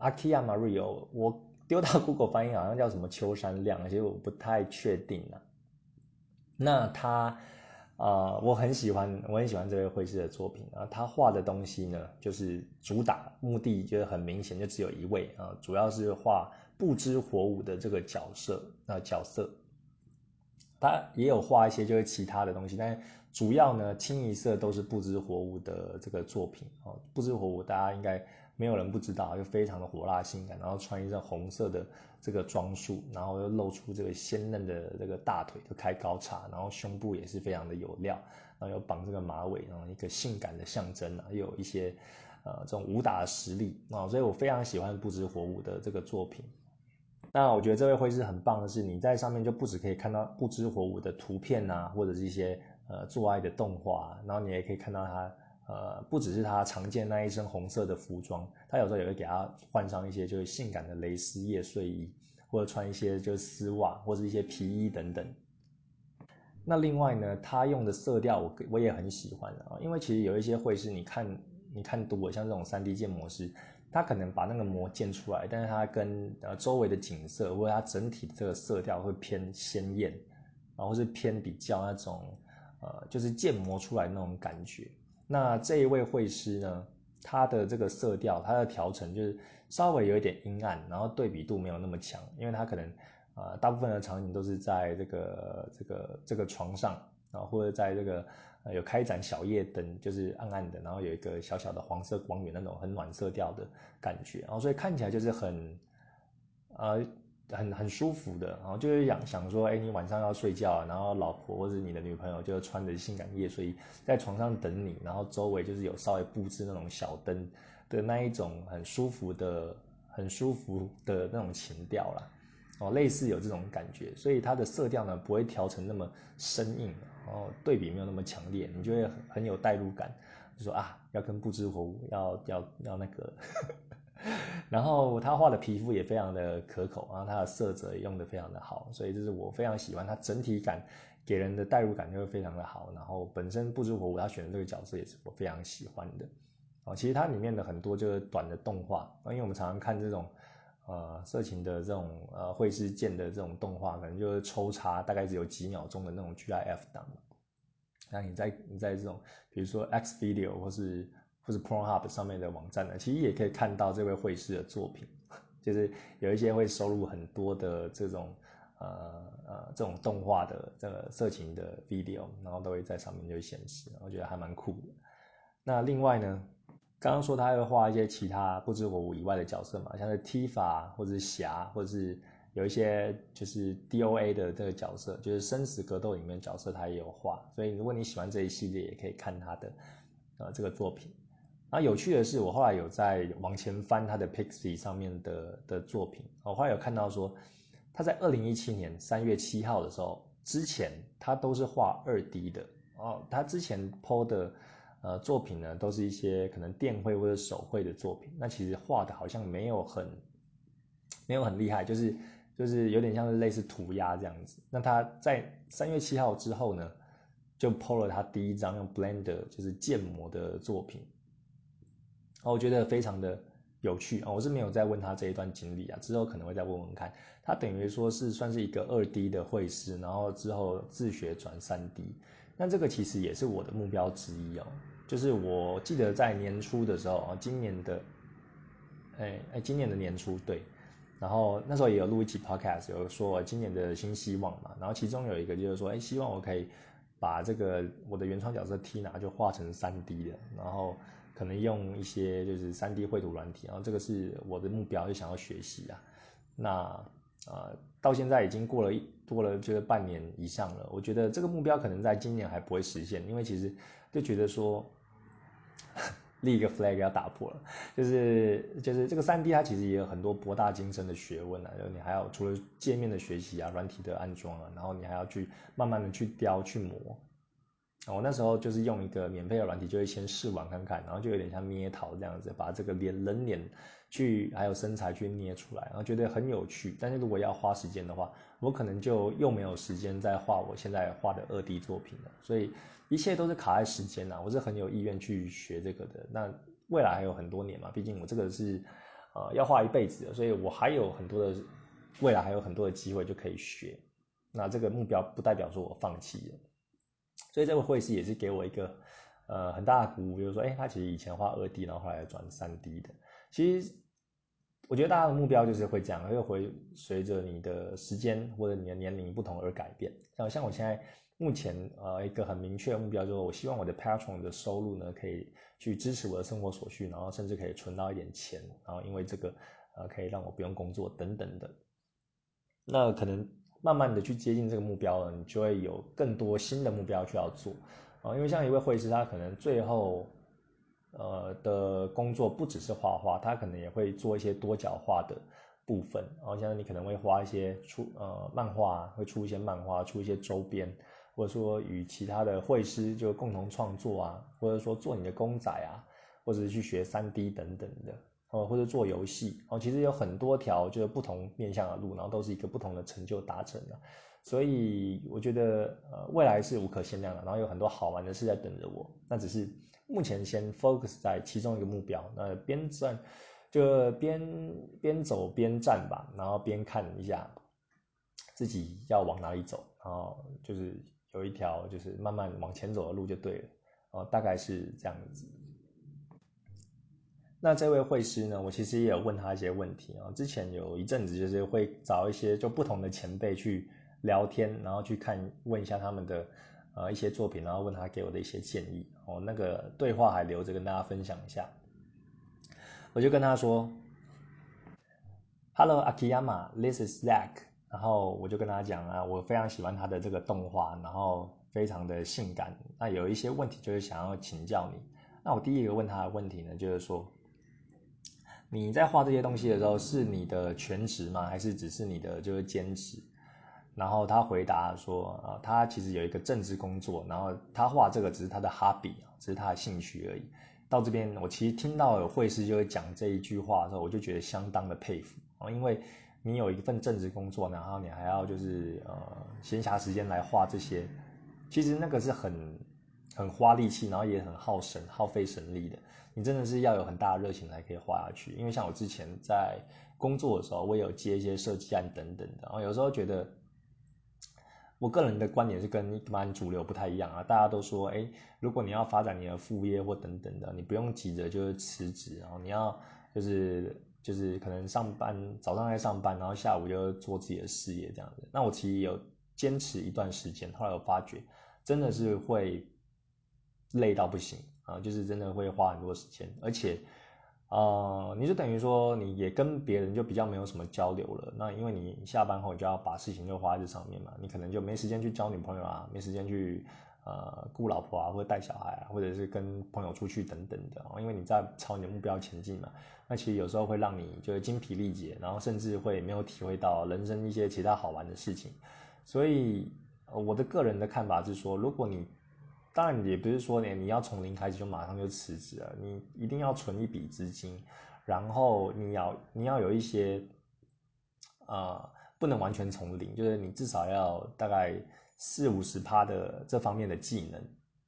[0.00, 5.40] Akia Mario，我丢到 Google 翻译好像叫什么秋山亮，其实我不太确定啊。
[6.56, 7.38] 那他。
[8.02, 10.88] 啊，我很喜欢，我很喜欢这位绘师的作品啊。
[10.90, 19.50] 他画的东西呢，就是主打目的就是很明显，就只有一位啊，主要是画不知火舞的这个角色啊角色。
[20.80, 22.98] 他也有画一些就是其他的东西，但
[23.34, 26.98] 主要呢清一色都是不知火舞的这个作品哦。
[27.12, 28.26] 不知火舞大家应该
[28.60, 31.86] 没有人不知道，就非常的火辣性感，然后穿一身红色的。
[32.22, 38.14] 这个装束，然后又露出这个鲜嫩的这个大腿，就开高叉，然后胸部也是非常的有料，
[38.58, 41.94] 然后又绑这个马尾，然后一个性感的象征啊，又有一些
[42.44, 46.44] 呃这种武打的实力啊，所以我非常喜欢不知火舞的这个作品。
[47.32, 55.34] 那我觉得这位会是很棒的是，你在上面就不止可以看到不知火舞的图片呐，或者是一些呃做爱的动画，然后你也可以看到他
[55.70, 62.12] 呃不只是他常见那一身红色的服装，他有时候也会给他换上一些就是性感的蕾丝叶睡衣，
[62.48, 65.24] 或者穿一些就是丝袜或者一些皮衣等等。
[66.64, 71.38] 那另外呢，他用的色调我我也很喜欢啊，因为其实有一些会是你看
[71.72, 73.50] 你看多，像这种三 D 建模师。
[73.92, 80.16] 他可能把那个模建出来，但是它跟呃周围的景色或者它整体的这个色调会偏鲜艳，
[80.76, 82.22] 然后是偏比较那种
[82.82, 84.88] 呃就是建模出来那种感觉。
[85.32, 86.86] 那这一位绘师呢，
[87.22, 92.92] 他的这个色调，他的调成就是稍微有一点阴暗，然后对比度没有那么强，因为他可能
[93.36, 97.00] 呃大部分的场景都是在这个这个这个床上，
[97.30, 98.26] 然后或者在这个。
[98.62, 103.66] 呃，有开盏小夜灯，就是暗暗的，然后有一个小小的黄色光源，那种很暖色调的
[104.02, 105.78] 感觉，然后所以看起来就是很，
[106.76, 107.02] 呃，
[107.52, 113.74] 很很舒服的，然后就是想想说，哎，你晚上要睡觉，然后老婆或者你的女朋友就穿着性感夜睡衣
[114.04, 117.48] 在床上等你，然后周围就是有稍微布置那种小灯
[117.88, 119.74] 的那一种很舒服的、
[120.08, 122.28] 很舒服的那种情调啦。
[122.78, 126.94] 哦，类似有这种感觉，所以它的色调呢不会调成那么生硬。
[127.26, 130.12] 哦，对比没有那么强烈，你就会很很有代入感，
[130.56, 133.32] 就说啊，要跟不知火舞要要要那个，
[134.68, 140.84] 然后他画的皮肤也非常的可口，然后他的色泽也用的非常的好，所以这是我非常喜欢，他整体感
[141.24, 146.26] 给人的代入感就会非常的好，然后本身不知火舞他选的这个角色也是我非常喜欢的，
[146.84, 150.28] 哦，其实它里面的很多就是短的动画，因为我们常常看这种。
[150.86, 157.06] 呃，色情的这种呃会师剑的这种动画，可能就是抽插，大概只有几秒钟的那种 GIF 档。
[158.10, 159.20] 那你在你在这种
[159.52, 161.08] 比如说 X Video 或是
[161.42, 165.06] 或者 Pornhub 上面的网站呢，其实也可以看到这位会师的作品，
[165.62, 168.34] 就是有一些会收录很多的这种
[168.78, 174.88] 呃呃这种动画的这个色情的 video，然后都会在上面就显示，我觉得还蛮酷的。
[175.64, 176.42] 那另外呢？
[177.02, 182.20] 刚刚说他会画一些其他不知火舞以外的角色嘛，像是 T 法或者是侠，或者是
[182.52, 187.42] 有一些就是 DOA 的这个角色，就是生死格斗里面角色他也有画。
[187.56, 189.72] 所以如果你喜欢这一系列，也可以看他的
[190.36, 191.10] 呃这个作品。
[191.70, 197.34] 然后有趣的是，我后来有在往前翻他的 Pixie 上面的的作品，我后来有看到说
[197.92, 202.66] 他在二零一七年三月七号的时候，之前他都是画二 D 的
[202.96, 204.52] 哦，他之前 PO 的。
[205.02, 210.06] 呃，作品呢都是一些可能电绘或者手绘的作品，那其实画的好像没有很
[211.24, 212.14] 没有很厉害，就是
[212.54, 214.60] 就是有点像是类似涂鸦这样子。
[214.68, 216.92] 那他在三月七号之后呢，
[217.58, 221.00] 就 PO 了他第一张用 Blender 就是建模的作品，
[222.42, 223.38] 我觉得非常的
[223.80, 224.30] 有趣啊。
[224.30, 227.12] 我是没有再问他这一段经历啊，之后可能会再问问看。
[227.42, 232.04] 他等于说是算是一个二 D 的绘师，然后之后自学转三 D。
[232.56, 234.66] 那这个其实也是我的目标之一哦，
[235.08, 238.02] 就是我记得在年初的时候啊，今年的，
[239.18, 240.62] 哎哎，今年的年初对，
[241.18, 246.68] 然后那时候也有录一期 podcast，有说今年的新希望嘛，然后其中有一个就是说，哎，希望我可以
[247.18, 250.94] 把这个我的原创角色 Tina 就画成三 D 的，然后
[251.40, 256.02] 可能用一些就是三 D 绘图软体，然后这个是我的目标，就想要学习啊，
[256.56, 257.04] 那。
[257.46, 263.72] 呃，到现在已经过了一过了就是半年以上了，我觉得这个目标可能在今年还不会实现，因为其实
[264.12, 264.84] 就觉得说
[266.42, 267.62] 立一个 flag 要打破了，
[267.96, 276.94] 就是就是这个三 D 它其实也有很多博大精深的学问啊，就你还要除了界面的学习啊，软体的安装啊，然后你还要去慢慢的去雕去磨。
[278.06, 283.60] 我那时候就是用一个免费的软体，就会先试玩看看，然后就有点像捏陶这样子，把这个脸人脸
[284.08, 286.96] 去还有身材去捏出来，然后觉得很有趣。
[286.98, 292.30] 但是如果要花时间的话，我可能就又没有时间再画我现在画的二 D 作品了。
[292.42, 292.72] 所以
[293.10, 296.26] 一切都是卡在时间呐，我是很有意愿去学这个的。
[296.30, 296.50] 那
[296.88, 298.82] 未来还有很多年嘛，毕竟我这个是
[299.34, 301.54] 呃要画一辈子的，所以我还有很多的
[302.20, 303.94] 未来还有很多的机会就可以学。
[304.50, 306.58] 那这个目标不代表说我放弃了。
[307.52, 308.96] 所以这个会师也是给我一个
[309.46, 313.10] 呃很大的鼓舞，就是说，哎，他其实以前画二 D，然后后来转三 D 的。
[313.50, 313.92] 其实
[314.88, 320.12] 我觉得大家的目标就是会这样，又会随着你的时间或者你的年龄不同而改变。
[320.36, 321.02] 像像我现在
[321.36, 329.54] 目前呃一个很明确的目标，就是我希望我的 Patron 的收入呢可以去支持我的生活所需，然后甚至可以存到一点钱，然后因为这个
[329.96, 331.70] 呃可以让我不用工作等等的。
[332.84, 333.48] 那可能。
[333.82, 337.72] 慢慢的去接近这个目标了，你就会有更多新的目标去要做
[338.22, 338.34] 啊。
[338.34, 340.28] 因为像一位会师，他可能最后
[341.12, 345.36] 呃的工作不只是画画，他可能也会做一些多角化的
[345.86, 346.22] 部分。
[346.40, 350.94] 然后像你可能会画一些出呃漫画，会出一些漫画，出一些周边，
[351.34, 356.04] 或者说与其他的绘师就共同创作啊，或者说做你的公仔啊，
[356.44, 358.14] 或者是去学三 D 等等的，
[358.50, 364.00] 哦，或者做游戏哦，其实有很多条就是不同面向的路，然后都是一个不同的成就达成的。
[364.42, 369.10] 所以我觉得呃未来是无可限量的，然后有很多好玩的事在等着我。
[369.28, 369.68] 那只是
[370.06, 373.18] 目前先 focus 在其中一个目标，那边站
[373.70, 374.40] 就边
[375.00, 377.48] 边走边站吧，然后边看一下
[378.54, 381.00] 自己要往哪里走，然后就是
[381.34, 383.68] 有一条就是慢慢往前走的路就对了。
[384.12, 385.46] 哦，大概是这样子。
[387.60, 390.32] 那这位会师呢，我其实也有问他一些问题啊。
[390.34, 393.88] 之前有一阵子就是会找一些就不同的前辈去。
[394.22, 396.46] 聊天，然后去看问一下他们的
[396.92, 399.40] 呃一些作品，然后问他给我的一些建议哦。
[399.40, 401.66] 那个对话还留着跟大家分享一下。
[403.14, 403.90] 我就跟他说
[405.72, 412.76] ：“Hello Akiyama，this is Zack。”然后我就跟他讲啊，我非常喜欢他的这个动画，然后非常的性感。
[412.98, 415.00] 那有一些问题就是想要请教你。
[415.42, 417.26] 那我第一个问他的问题呢，就是说
[418.72, 421.44] 你在画这些东西的时候，是你的全职吗？
[421.46, 423.18] 还是只是你的就是兼职？
[423.96, 430.42] 然后他回答说：“啊，他其实有一个正职工作，然后他画这个只是他的 hobby 只是他的兴趣而已。”
[430.88, 436.00] 到这边，我其实听到有会师就会讲这一句话的时候，我就觉得相当的佩服啊，因为
[436.42, 441.06] 你有一份正职工作，然后你还要就是呃闲暇时间来画这些，
[441.68, 442.78] 其实那个是很
[443.34, 445.98] 很花力气，然后也很耗神、耗费神力的。
[446.34, 448.52] 你真的是要有很大的热情才可以画下去。
[448.52, 449.78] 因为像我之前在
[450.18, 453.46] 工作的时候，我有接一些设计案等等的，然后有时候觉得。
[455.00, 463.00] 我个人的观点是跟一般主流不太一样啊，大家都说，哎，如果你要发展你的副业或等等的，你不用急着就是辞职，然后你要
[463.34, 468.46] 就是就是可能上班早上在上班，然后下午就做自己的事业这样子。
[468.52, 469.18] 那我其实有
[469.56, 471.42] 坚持一段时间，后来我发觉
[471.82, 472.86] 真的是会
[473.92, 477.00] 累到不行啊，就是真的会花很多时间，而且。
[477.72, 481.54] 呃，你就等于说你也跟别人就比较没有什么交流了。
[481.56, 486.84] 那因为你下班后你就要把事情就花在这上面嘛，你可能就没时间去交女朋友啊，没时间去
[487.22, 491.00] 呃顾老婆啊，或带小孩啊，或者是跟朋友出去等等的。
[491.20, 492.90] 因为你在朝你的目标前进嘛，
[493.28, 498.72] 那其实有时候会让你就是精疲力竭，然后甚至会没有体会到人生一些其他好玩的事情。
[499.24, 499.92] 所以
[500.26, 502.26] 我的个人的看法是说，如果你
[502.92, 507.80] 当然也不是说你你要从零开始就马上就辞职了，你一定要存一笔资金，
[508.24, 510.42] 然后你要你要有一些，
[511.66, 514.94] 呃，不能完全从零，就是你至少要大概
[515.36, 517.64] 四五十趴的这方面的技能，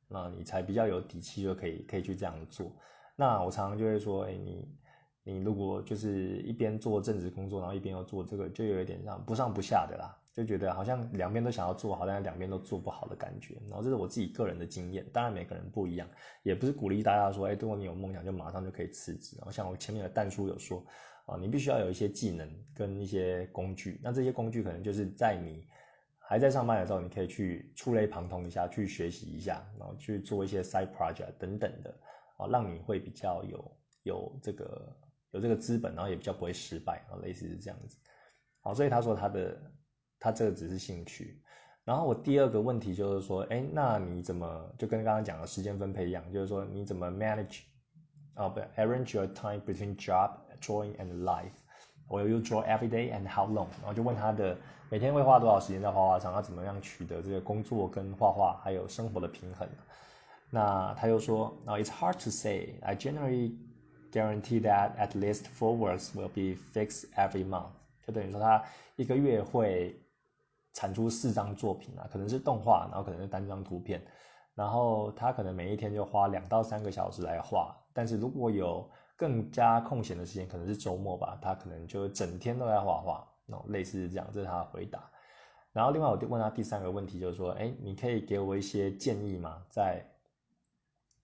[0.09, 2.71] 那你才比较有底气就可以可以去这样做。
[3.15, 4.69] 那我常常就会说，哎，你
[5.23, 10.19] 你如果就是一边做正职工作，然后一边要做这个，就有一点像不上不下的啦。
[10.35, 13.55] 就觉得好像两边都想要做好，但是两边都做不好的感觉。
[13.69, 16.09] 然后这是我自己个人的经验，当然每个人不一样，
[16.43, 19.37] 也不是鼓励大家说，哎，如果你有梦想就马上就可以辞职。
[19.37, 20.83] 然后像我前面的蛋叔有说，
[21.27, 24.01] 啊，你必须要有一些技能跟一些工具。
[24.03, 25.67] 那这些工具可能就是在你
[26.19, 31.95] 还在上班的时候，你可以去触类旁通一下，去学习一下，然后去做一些 side project 等等的，
[32.39, 34.97] 啊，让你会比较有有这个
[35.33, 37.99] 有这个资本，然后也比较不会失败啊，类似是这样子。
[38.63, 39.61] 好，所以他说他的。
[40.23, 41.43] 他这个只是兴趣，
[41.85, 47.63] 然后我第二个问题就是说，哎，那你怎么就跟刚刚讲的时间分配一样，就是说你怎么 manage，
[48.37, 51.51] 哦不，arrange your time between job, drawing and life?
[52.09, 53.67] Will you draw every day and how long?
[53.81, 54.57] 然后就问他的
[54.91, 59.69] 每天会花多少时间在画画上，他怎么样取得这个工作跟画画还有生活的平衡？
[60.51, 62.75] 那他又说，Now it's hard to say.
[62.83, 63.57] I generally
[64.13, 67.73] guarantee that at least four works will be fixed every month.
[68.07, 68.63] 就等于说他
[68.97, 69.99] 一个月会
[70.73, 74.03] 产出四张作品啊，可能是动画，然后可能是单张图片，
[74.55, 85.11] 然后他可能每一天就花两到三个小时来画，但是如果有更加空闲的时间，可能是周末吧，他可能就整天都在画画，那类似是这样，这是他的回答。
[85.73, 89.63] 然后另外我就问他第三个问题，就是说，哎，你可以给我一些建议吗？
[89.69, 90.03] 在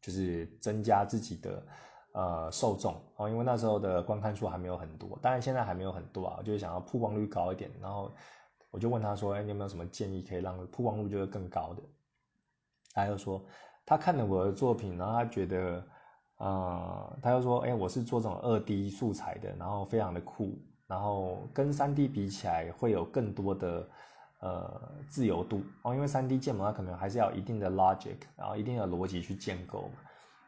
[0.01, 1.67] 就是增加自己的
[2.13, 8.13] 呃受众哦，因为那时候的观看数还没有很多，当然现在还没有很多啊，我就是想要曝光率高一点，然后。
[8.71, 11.83] 我就问他说：“哎，你有没有什么建议可以让曝光度就是更高的？”
[12.93, 13.45] 他又说
[13.87, 15.87] 他看了我的作品，然后他觉得，
[16.39, 23.89] 呃，他又说：“哎，我是做这种二 D 素材的，然后非常的酷，然后跟三 D 比起来会有更多的
[24.41, 29.91] 呃自由度哦，因为三 D 建模它可能还是要一定的 logic，然后一定的逻辑去建构。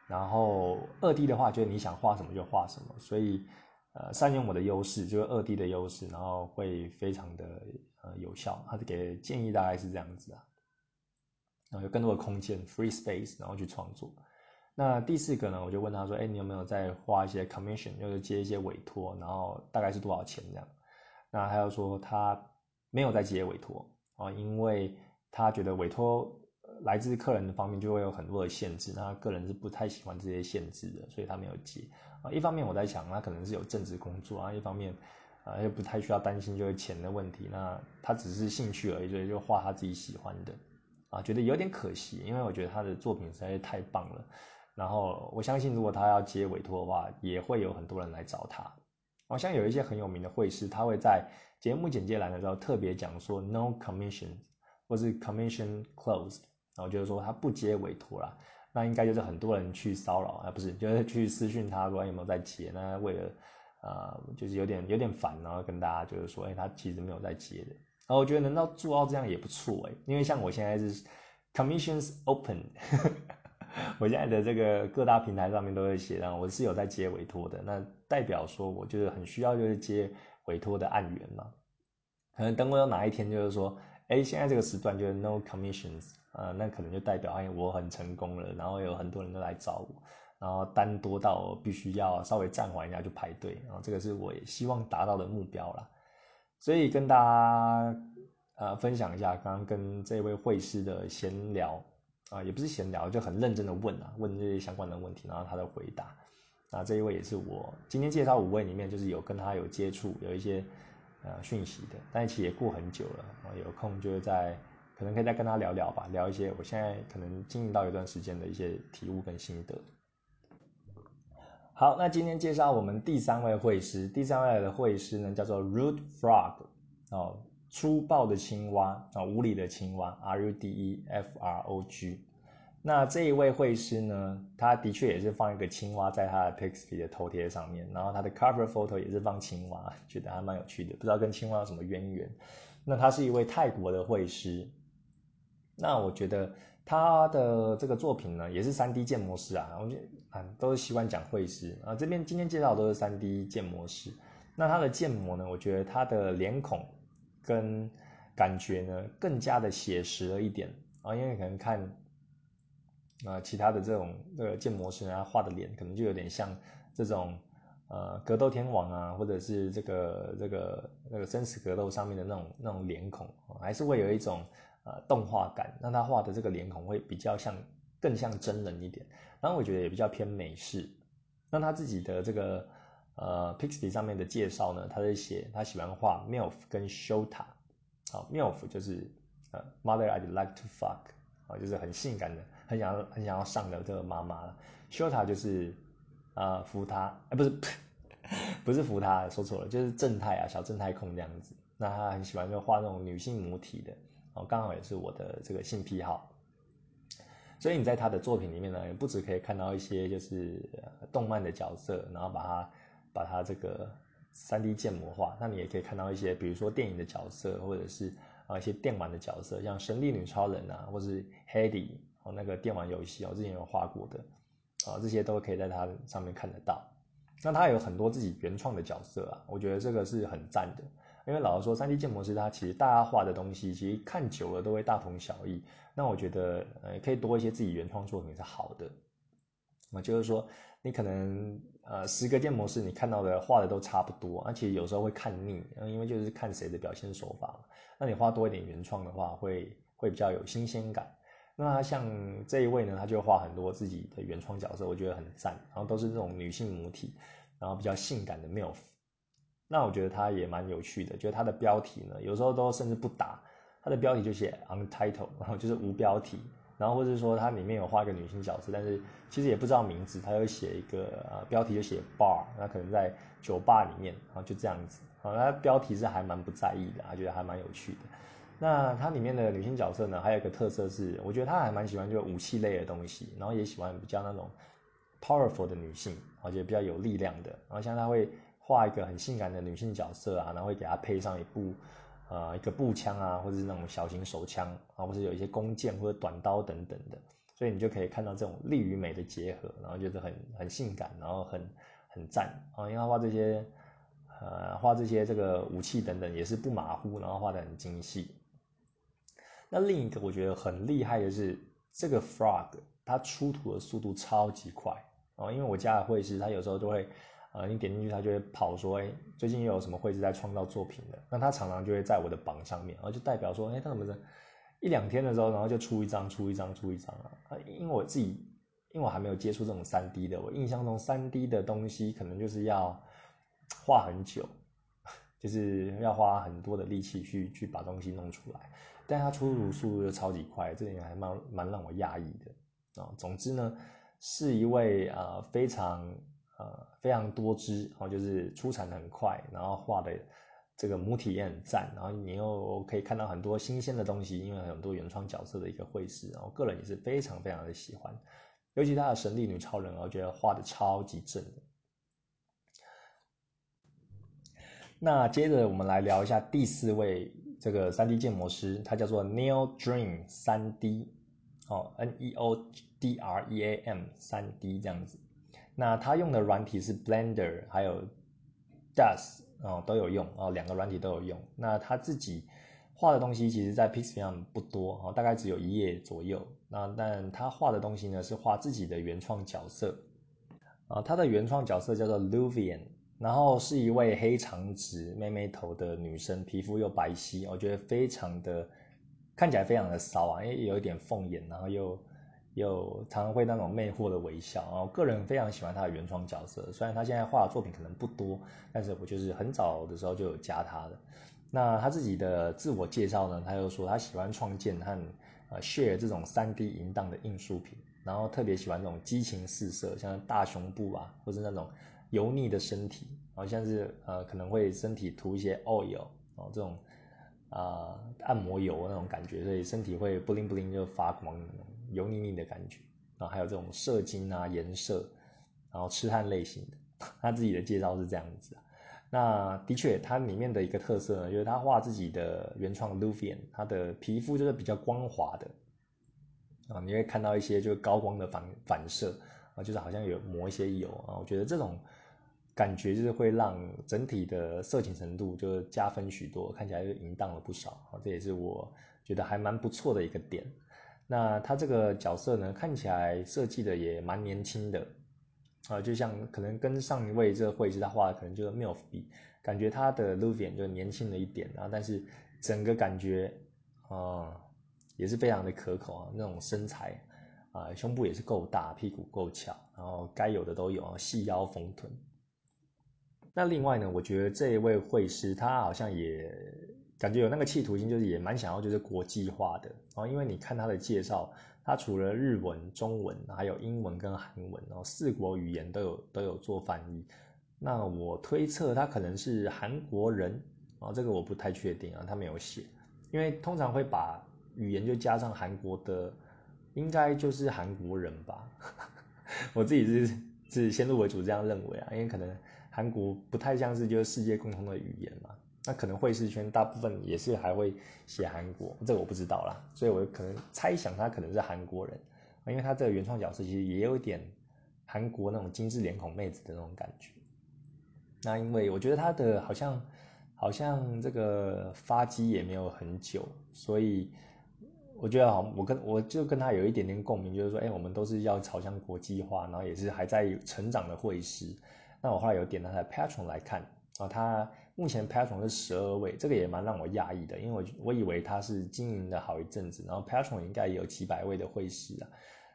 [0.07, 3.47] 然后二 D 的话，就是你想画什么就画什么，所以
[3.93, 7.45] 呃善用我的优势，就是二 D 的优势，然后会非常的
[8.03, 8.65] 呃有效。
[8.69, 10.45] 他给建议大概是这样子啊，
[11.71, 14.13] 然后有更多的空间 （free space），然后去创作。
[14.75, 20.69] 那第四个呢，我就问他说：“哎，你有没有在花一些 commission，就是接一些委托，然后大概是多少钱这样？”
[21.31, 22.41] 那他又说他
[22.91, 24.97] 没有在接委托啊，因为
[25.31, 26.37] 他觉得委托。
[26.83, 31.83] 来自客人的方面就会有很多的限制，那他个人是不太喜欢这些限制的，所以他没有接
[32.23, 32.33] 啊。
[32.33, 34.97] 一方面我在想，他可能是有正职工作啊，一方面
[35.45, 40.53] 啊又不太需要担心就是钱的问题，那他只是兴趣而已，所以就画他自己喜欢的
[41.11, 44.25] 啊，觉得有点可惜，因为我觉得他的作品实在是太棒了。
[44.75, 48.73] 然后我相信，如果他要接委托的话，也会有很多人来找他。
[49.29, 51.25] 好像有一些很有名的会师，他会在
[51.61, 54.31] 节目简介栏的时候特别讲说 “no commission”
[54.89, 56.41] 或是 “commission closed”。
[56.77, 58.35] 然后就是说他不接委托啦，
[58.73, 63.31] 那应该就是很多人去骚扰啊，不是，就是去私讯他说有没有在接，那为了
[63.83, 67.75] 呃就是有点有点烦，然后跟大家就是说，哎，他其实没有在接的。
[68.07, 71.05] 然后我觉得能到做到这样也不错哎，因为像我现在是
[71.55, 72.63] commissions open，
[73.99, 80.11] 我现在的这个各大平台上面都会写，然后我是有在接委托的，那代表说我就是很需要就是接
[80.47, 81.47] 委托的案源嘛，
[82.37, 83.79] 可能等我有哪一天就是说，
[84.09, 86.15] 哎，现在这个时段就是 no commissions。
[86.33, 90.01] 呃，那可能就代表哎，我很成功了，然后有很多人都来找我，
[90.41, 95.89] 然后单多到必须要稍微暂缓一下就排队，然后这个是我希望达到的目标啦。
[96.59, 97.97] 所以跟大家
[98.57, 101.81] 呃分享一下，刚刚跟这位会师的闲聊
[102.31, 106.13] 啊，也不是闲聊，就很认真的问啊，问这些相关的问题，然后他的回答。
[106.71, 110.65] 那这一位也是我今天介绍五位里面，就是有跟他有接触，有一些
[111.23, 114.57] 呃讯息的，但其实也过很久了，啊，有空就是在。
[114.99, 119.75] 可能可以再跟他聊聊吧，聊一些我现在可能经营到一段时间的一些体悟跟心得。
[121.81, 126.53] 好，那今天介绍我们第三位会师，第三位的会师呢叫做 Rude Frog，
[127.11, 127.39] 哦，
[127.71, 132.21] 粗暴的青蛙啊，无理的青蛙，R U D E F R O G。
[132.83, 142.31] 那这一位会师呢，他的确也是放一个青蛙在他的 Pixie 的头贴上面，然后他的 Cover Photo 也是放青蛙，觉得还蛮有趣的，不知道跟青蛙有什么渊源。
[142.85, 144.69] 那他是一位泰国的会师。
[145.77, 146.53] 那我觉得
[146.85, 151.95] 他的这个作品呢，也是三 D 建模师啊，我觉得啊都是习惯讲绘师啊。
[151.95, 154.11] 这边今天介绍都是三 D 建模师。
[154.57, 156.87] 那他的建模呢，我觉得他的脸孔
[157.45, 157.91] 跟
[158.35, 160.69] 感觉呢更加的写实了一点
[161.03, 161.81] 啊，因为可能看
[163.25, 166.57] 啊其他的这种这个建模师他画的脸，可能就有点像
[166.95, 167.39] 这种
[167.89, 173.27] 呃格斗天王啊，或者是这个这个那个生死格斗上面的那种那种脸孔，
[173.61, 174.45] 还是会有一种。
[174.83, 177.55] 呃，动画感，那他画的这个脸孔会比较像，
[178.01, 179.05] 更像真人一点。
[179.41, 180.89] 然后我觉得也比较偏美式。
[181.51, 182.69] 那他自己的这个
[183.17, 187.45] 呃 Pixie 上面的介绍呢，他在写他喜欢画 Milf 跟 Shota。
[188.13, 189.11] 好，Milf 就是
[189.53, 190.99] 呃 Mother I'd like to fuck，
[191.47, 194.55] 啊，就是很性感的，很想要很想要上的这个妈妈。
[194.91, 195.75] Shota 就是
[196.35, 197.51] 呃扶他，哎不是
[198.65, 201.55] 不是扶他，说错了，就是正太啊，小正太控这样子。
[201.77, 203.93] 那他很喜欢就画那种女性母体的。
[204.35, 206.30] 哦，刚好也是我的这个性癖好，
[207.61, 210.61] 所以你在他的作品里面呢，也不只可以看到一些就是
[211.13, 212.71] 动漫的角色，然后把它
[213.13, 213.89] 把它这个
[214.33, 218.15] 三 D 建模化，那你也可以看到一些，比如说电影的角色，或者是
[218.47, 221.91] 啊一些电玩的角色，像神力女超人啊，或是 Hedy
[222.23, 226.83] 哦那个电玩游戏哦，之前有画过的，啊这些都可以在它上面看得到。
[227.43, 230.85] 那他有很多自己原创的角色啊，我觉得这个是很赞的。
[231.27, 235.63] 因为老实说，三 D 建模师他其实大家画的东西，其实看久了都会大同小异。
[235.95, 238.91] 那我觉得，呃，可以多一些自己原创作品是好的。
[239.91, 240.47] 那就是说，
[240.83, 247.61] 你可能呃十个建模师你看到的画的都差不多，而且有时候会看腻，因为就是看谁的表现手法。
[247.99, 251.13] 那你画多一点原创的话，会会比较有新鲜感。
[251.57, 252.07] 那像
[252.47, 255.55] 这一位呢，他就画很多自己的原创角色，我觉得很赞。
[255.69, 257.13] 然后都是这种女性母体，
[257.59, 258.77] 然后比较性感的 MILF。
[259.73, 263.41] 那我觉得它也蛮有趣的，就是它的标题呢，有时候都甚至不打，
[263.81, 266.41] 它的标题就写 untitled，然后就是无标题，
[266.77, 277.99] 然后或者说它里面有画一个女性角色，但是其实也不知道名字，它又写一个呃标题就写 bar，那可能在酒吧里面，然后就这样子，好，那标题是还蛮不在意的，他觉得还蛮有趣的。
[278.59, 284.51] 那它里面的女性角色呢，还有一个特色是，我觉得他还蛮喜欢就武器类的东西，然后也喜欢比较那种
[285.23, 288.29] powerful 的女性，而且比较有力量的，然后像他会。
[288.71, 291.75] 画一个很性感的女性角色啊，然后会给她配上一部，
[292.29, 297.19] 呃，一个步枪啊，或者是那种小型手枪啊，或者有一些弓箭或者短刀等等的，
[297.53, 301.69] 所以你就可以看到这种力与美的结合，然后觉得很很性感，然后很
[302.07, 303.67] 很赞啊，因为他画这些
[304.41, 308.37] 呃画这些这个武器等等也是不马虎，然后画的很精细。
[309.69, 311.59] 那另一个我觉得很厉害的是
[311.93, 312.69] 这个 Frog，
[313.05, 314.95] 它出土的速度超级快
[315.35, 317.09] 哦，因为我家的会师他有时候都会。
[317.53, 321.19] 呃，你点进去，它就会跑说，哎，最近又有什么绘制在创造作品的？
[321.29, 324.17] 那它常常就会在我的榜上面，然后就代表说，哎，它怎么的，
[324.79, 327.13] 一两天的时候，然后就出一张，出一张，出一张
[327.49, 327.59] 啊！
[327.67, 328.27] 因为我自己，
[328.93, 332.97] 因为我还没有接触这种三 D 的，我印象中三 D 的东西可能就是要
[333.85, 334.49] 画很久，
[335.41, 338.61] 就是要花很多的力气去去把东西弄出来，
[339.09, 343.13] 但它出炉速度又超级快，这点还蛮蛮让我讶异的啊。
[343.19, 343.77] 总之呢，
[344.21, 346.09] 是一位呃非常。
[346.61, 350.13] 呃，非常多汁哦，就是出产的很快，然后画的
[350.77, 358.15] 这个母体也很赞，然后你又可以看到很多新鲜的东西，因为很多原创角色的一个绘师，然后个人也是非常非常的喜欢，
[358.75, 361.63] 尤其他的神力女超人，我觉得画的超级正的。
[364.99, 371.11] 那接着我们来聊一下第四位这个三 D 建模师，他叫做 Neo Dream 三 D，
[371.69, 372.55] 哦，N E O
[372.99, 375.19] D R E A M 三 D 这样子。
[375.81, 378.05] 那他用的软体是 Blender，还有
[378.95, 381.41] Dust 哦都有用哦，两个软体都有用。
[381.57, 382.45] 那他自己
[382.93, 386.47] 画的东西其实，在 Pixel 上不多哦，大概只有一页左右。
[386.69, 389.99] 那但他画的东西呢，是画自己的原创角色
[390.89, 392.81] 啊，他的原创角色叫做 Luvian，
[393.19, 398.69] 然后是一位黑长直、妹妹头的女生，皮肤又白皙，我觉得非常的
[399.35, 401.99] 看起来非常的骚啊，因为有一点凤眼，然后又。
[402.55, 406.71] 有常常会那种魅惑的微笑，然后个人非常喜欢他的原创角色。
[406.73, 408.39] 虽然他现在画的作品可能不多，
[408.73, 410.99] 但是我就是很早的时候就有加他的。
[411.51, 414.99] 那他自己的自我介绍呢，他又说他喜欢创建和
[415.51, 421.69] 呃 share 这种三 D 淫荡的艺术品，然后特别喜欢这种激情四射，像大胸部啊，或是那种
[422.11, 426.77] 油腻的身体，好像是呃可能会身体涂一些 oil 哦这种
[427.49, 431.37] 啊按摩油那种感觉，所以身体会 bling bling 就发光。
[431.91, 432.81] 油腻腻的感觉，
[433.19, 435.09] 然后还有这种射精啊、颜色，
[435.73, 436.77] 然后痴汉类型的。
[437.21, 438.63] 他自己的介绍是这样子啊。
[439.09, 445.51] 那的确，他里面的一个特色呢，就是他画自己的原创 Luvian，他的皮肤就是比较光滑的
[446.75, 449.19] 啊，你会看到一些就是高光的反反射
[449.55, 451.17] 啊，就是好像有抹一些油啊。
[451.19, 451.77] 我觉得这种
[452.55, 457.99] 感觉就是会让整体的色情程度就加分许多，看起来就淫荡了不少啊。
[458.05, 458.71] 这也是我
[459.05, 460.45] 觉得还蛮不错的一个点。
[461.13, 464.87] 那他这个角色呢，看起来设计的也蛮年轻的，
[465.67, 469.09] 啊，就像可能跟上一位这个绘师他画的可能就是 MILF 比，
[469.43, 472.01] 感觉他的 Luvian 就年轻了一点啊，但是
[472.41, 473.35] 整个感觉
[473.89, 474.41] 啊
[474.97, 477.03] 也是非常的可口啊，那种身材
[477.51, 481.91] 啊，胸部也是够大，屁股够翘，然后该有的都有啊，细腰丰臀。
[483.35, 486.33] 那另外呢，我觉得这一位绘师他好像也。
[487.01, 491.33] 感觉有那个企图心，就是也蛮想要就是国际化的哦，因为你看他的介绍，
[491.65, 497.03] 他除了日文、中文，还有英文跟韩文然后，四国语言都有都有做翻译。
[497.59, 500.39] 那我推测他可能是韩国人
[500.79, 502.65] 哦，这个我不太确定啊，他没有写，
[503.11, 504.23] 因为通常会把
[504.55, 506.13] 语言就加上韩国的，
[506.75, 508.47] 应该就是韩国人吧。
[509.55, 510.15] 我自己是
[510.51, 512.37] 是先入为主这样认为啊，因为可能
[512.69, 515.31] 韩国不太像是就是世界共同的语言嘛。
[515.67, 517.75] 那可能会师圈大部分也是还会
[518.07, 522.01] 写韩国，这个我不知道啦，所以我可能猜想他可能是韩国人，
[522.47, 524.19] 因为他这个原创角色其实也有一点
[524.87, 527.11] 韩国那种精致脸孔妹子的那种感觉。
[528.23, 529.83] 那因为我觉得他的好像
[530.35, 534.11] 好像这个发迹也没有很久，所以
[534.97, 541.55] 我觉得好，我跟我就跟他有一点点共鸣，就是说，哎，我们都是要朝向国际化，然后也是还在成长的会师。
[542.01, 543.61] 那我后来有点他的 Patron 来看
[543.99, 544.51] 啊，他。
[544.77, 552.09] 目前 Patron 是十二位，这个也蛮让我讶异的，因为我我以为他是经营的好一阵子，然后 Patron 应该也有几百位的会师啊，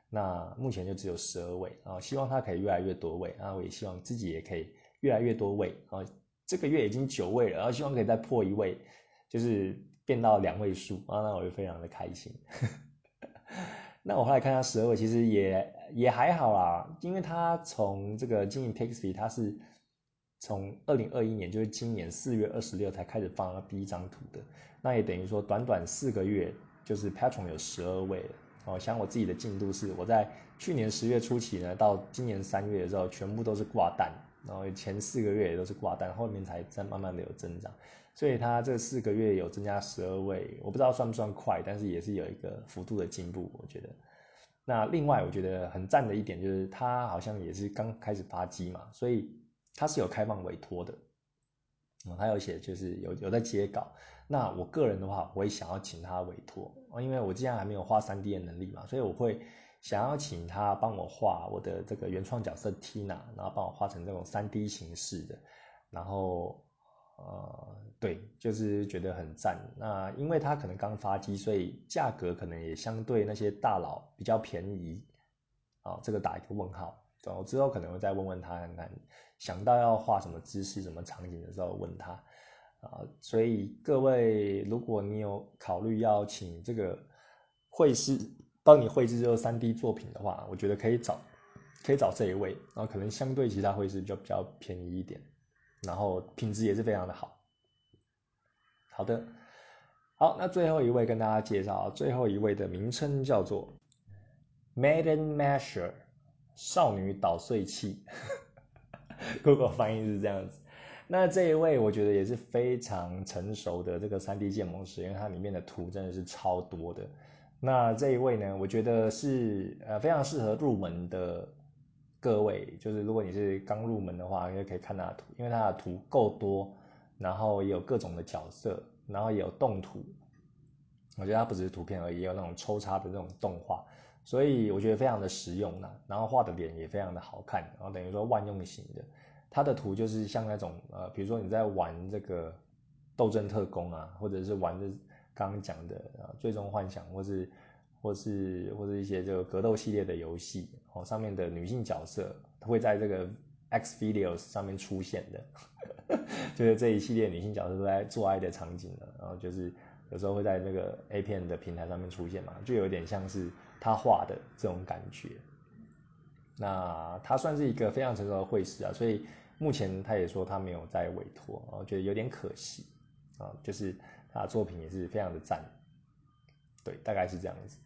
[0.10, 6.04] 那目前就只有十二位啊，希望他可以越来越多位啊，我也希望自己也可以越来越多位啊，
[6.48, 8.78] 这个月已经九位了，然后希望可以再破一位，
[9.30, 12.34] 就是变到两位数啊，那我就非常的开心。
[14.02, 19.56] 那我后来看他十二位，其实也也还好啦，因为他从这个经营 Pixie，他是。
[20.46, 24.40] 从二零二一年，就是今年四月二十六才开始放第一张图的，
[24.80, 28.30] 那也等于说短短四个月，就是 Patron 有十二位了。
[28.66, 30.30] 哦，像我自己的进度是，我在
[30.60, 34.12] 去年十月初期呢，到今年三月的时候，全部都是挂单，
[34.46, 37.74] 然后前四个月也都是挂单，后面才在慢慢的有增长。
[38.14, 43.90] 所以它这四个月有增加十二位，我不知道算不算快，但是也是有一个幅度的进步，我觉得。
[44.64, 49.28] 那另外我觉得很赞的一点就是他好像也是刚开始发机嘛，所以
[49.76, 50.94] 他是有开放委托的，
[52.08, 53.92] 嗯，他有写就是有有在接稿。
[54.28, 59.40] 那我个人的话，我也想要请他委托因为我既然还没有画三 D 的能力嘛，所以我会
[59.82, 65.38] 想要请他帮我画我的这个原创角色 Tina，然后帮我画成这种三 D 形式的，
[65.92, 66.66] 然后
[67.18, 69.60] 呃，对，就是觉得很赞。
[69.78, 75.06] 那因为他可能刚发机，所以价格可能也相对那些大佬比较便宜
[75.84, 77.00] 啊，这个打一个问号。
[77.26, 78.92] 我之后可能会再问问他看看，
[79.38, 82.12] 想到要画什么姿势、什么场景的时候问他。
[82.82, 86.96] 啊，所以各位，如果你有考虑要请这个
[87.68, 88.16] 绘师
[88.62, 91.20] 帮你绘制这个三 D 作品的话，我觉得可以找，
[91.84, 95.20] 可以找这一位，然后可能相对其他绘师就比较便宜一点，
[95.82, 97.42] 然后品质也是非常的好。
[98.92, 99.26] 好的，
[100.18, 103.76] 好，那最后一位跟大家介绍，最后一位的名称叫做
[104.76, 105.92] Maiden Masher，
[106.56, 108.06] 少女捣碎器
[109.44, 110.60] Google 翻译是这样子。
[111.08, 117.08] 那这一位我觉得也是非常成熟的这个三 D 建模师，因为它里面的图真的是超多的。
[117.60, 121.48] 那这一位呢，我觉得是呃非常适合入门的
[122.20, 126.76] 各位，就是如果你是刚入门的话，也可以看他的图，因为他的图够多，
[127.18, 130.04] 然后也有各种的角色，然后也有动图。
[131.18, 133.86] 我觉得它不只是图片而已，也有那种抽插的这种动画，
[134.26, 135.90] 所以我觉得非常的实用呢。
[136.06, 139.02] 然后画的脸也非常的好看，然后等于说万用型的。
[139.50, 142.54] 它的图就是像那种呃，比如说你在玩这个
[143.16, 144.88] 斗争特工啊，或者是玩这
[145.34, 147.50] 刚刚讲的啊最终幻想，或是
[148.02, 153.30] 或是或者一些这个格斗系列的游戏哦，上面的女性角色会在这个
[153.70, 156.18] X videos 上面出现的，
[156.54, 159.72] 就是这一系列女性角色都在做爱的场景了，然后就是
[160.10, 163.50] 有时候会在那个 A 片的平台上面出现嘛，就有点像是
[163.86, 165.30] 他画的这种感觉。
[166.58, 169.24] 那他算是一个非常成熟的绘师啊，所以。
[169.58, 172.84] 目前他也说他没有在委托，我觉得有点可惜
[173.38, 173.96] 啊，就是
[174.34, 175.64] 他作品也是非常的赞，
[176.84, 177.78] 对，大概是这样子。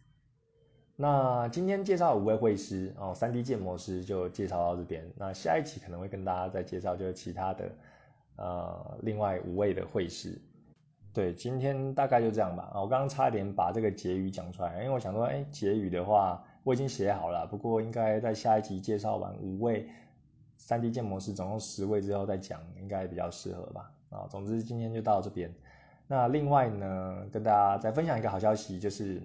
[0.96, 5.08] 那今天介绍五位绘师哦，三 D 建模师就介绍到这边。
[5.14, 7.70] 那下一期可能会跟大家再介绍就是其他的
[8.34, 10.42] 呃另外五位的绘师。
[11.12, 12.70] 对，今天大概就这样吧。
[12.74, 19.88] 我刚刚差点把这个结语讲出来，因为我想说，哎，结语的话我已经写好了，不过应该在下一集介绍完五位。
[20.56, 23.90] 三 D 建模师总共十位之后再讲，应该比较适合吧？
[24.10, 25.52] 啊，总之今天就到这边。
[26.06, 29.20] 那另外呢，跟大家再分享一个好消息，就是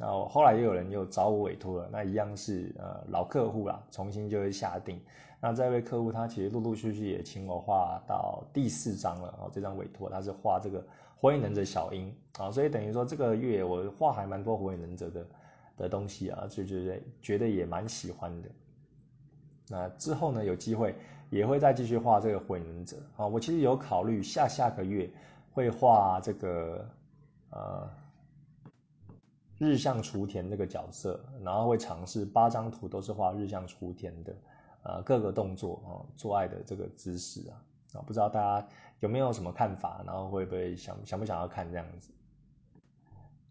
[0.00, 5.00] 啊，后来又有人又找我委托了，那一样是呃老客户啦，重新就会下定。
[5.40, 10.84] 那这位客户他其实陆陆续续也请我画到第四张了啊，这张委托他是画这个
[11.22, 15.24] 火影忍者小樱啊，所以等于说这个月我画还蛮多火影忍者的
[15.76, 18.48] 的东西啊，就觉得觉得也蛮喜欢的。
[19.68, 20.96] 那之后呢，有机会
[21.30, 23.24] 也会再继续画这个火影忍者啊。
[23.28, 25.08] 我其实有考虑下下个月
[25.52, 26.90] 会画这个
[27.50, 27.88] 呃
[29.58, 34.34] 日向雏田这个角色，然后会尝试八张图都是画日向雏田的
[34.82, 37.62] 呃各个动作啊做爱的这个姿势啊
[37.98, 38.66] 啊，不知道大家
[39.00, 42.12] 有没有什么看法，然后会不会想想不想要看这样子？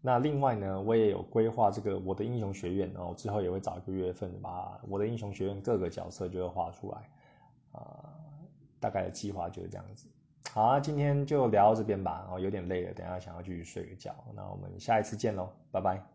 [0.04, 7.10] 那另外呢，我也有规划这个我的英雄学院，然后之后也会找一个月份把我的英雄学院各个角色就会画出来，
[7.70, 8.10] 啊，
[8.80, 10.08] 大概的计划就是这样子。
[10.50, 16.11] 好啊，今天就聊到这边吧，然后有点累了，等下想要继续睡个觉，那我们下一次见喽，拜拜。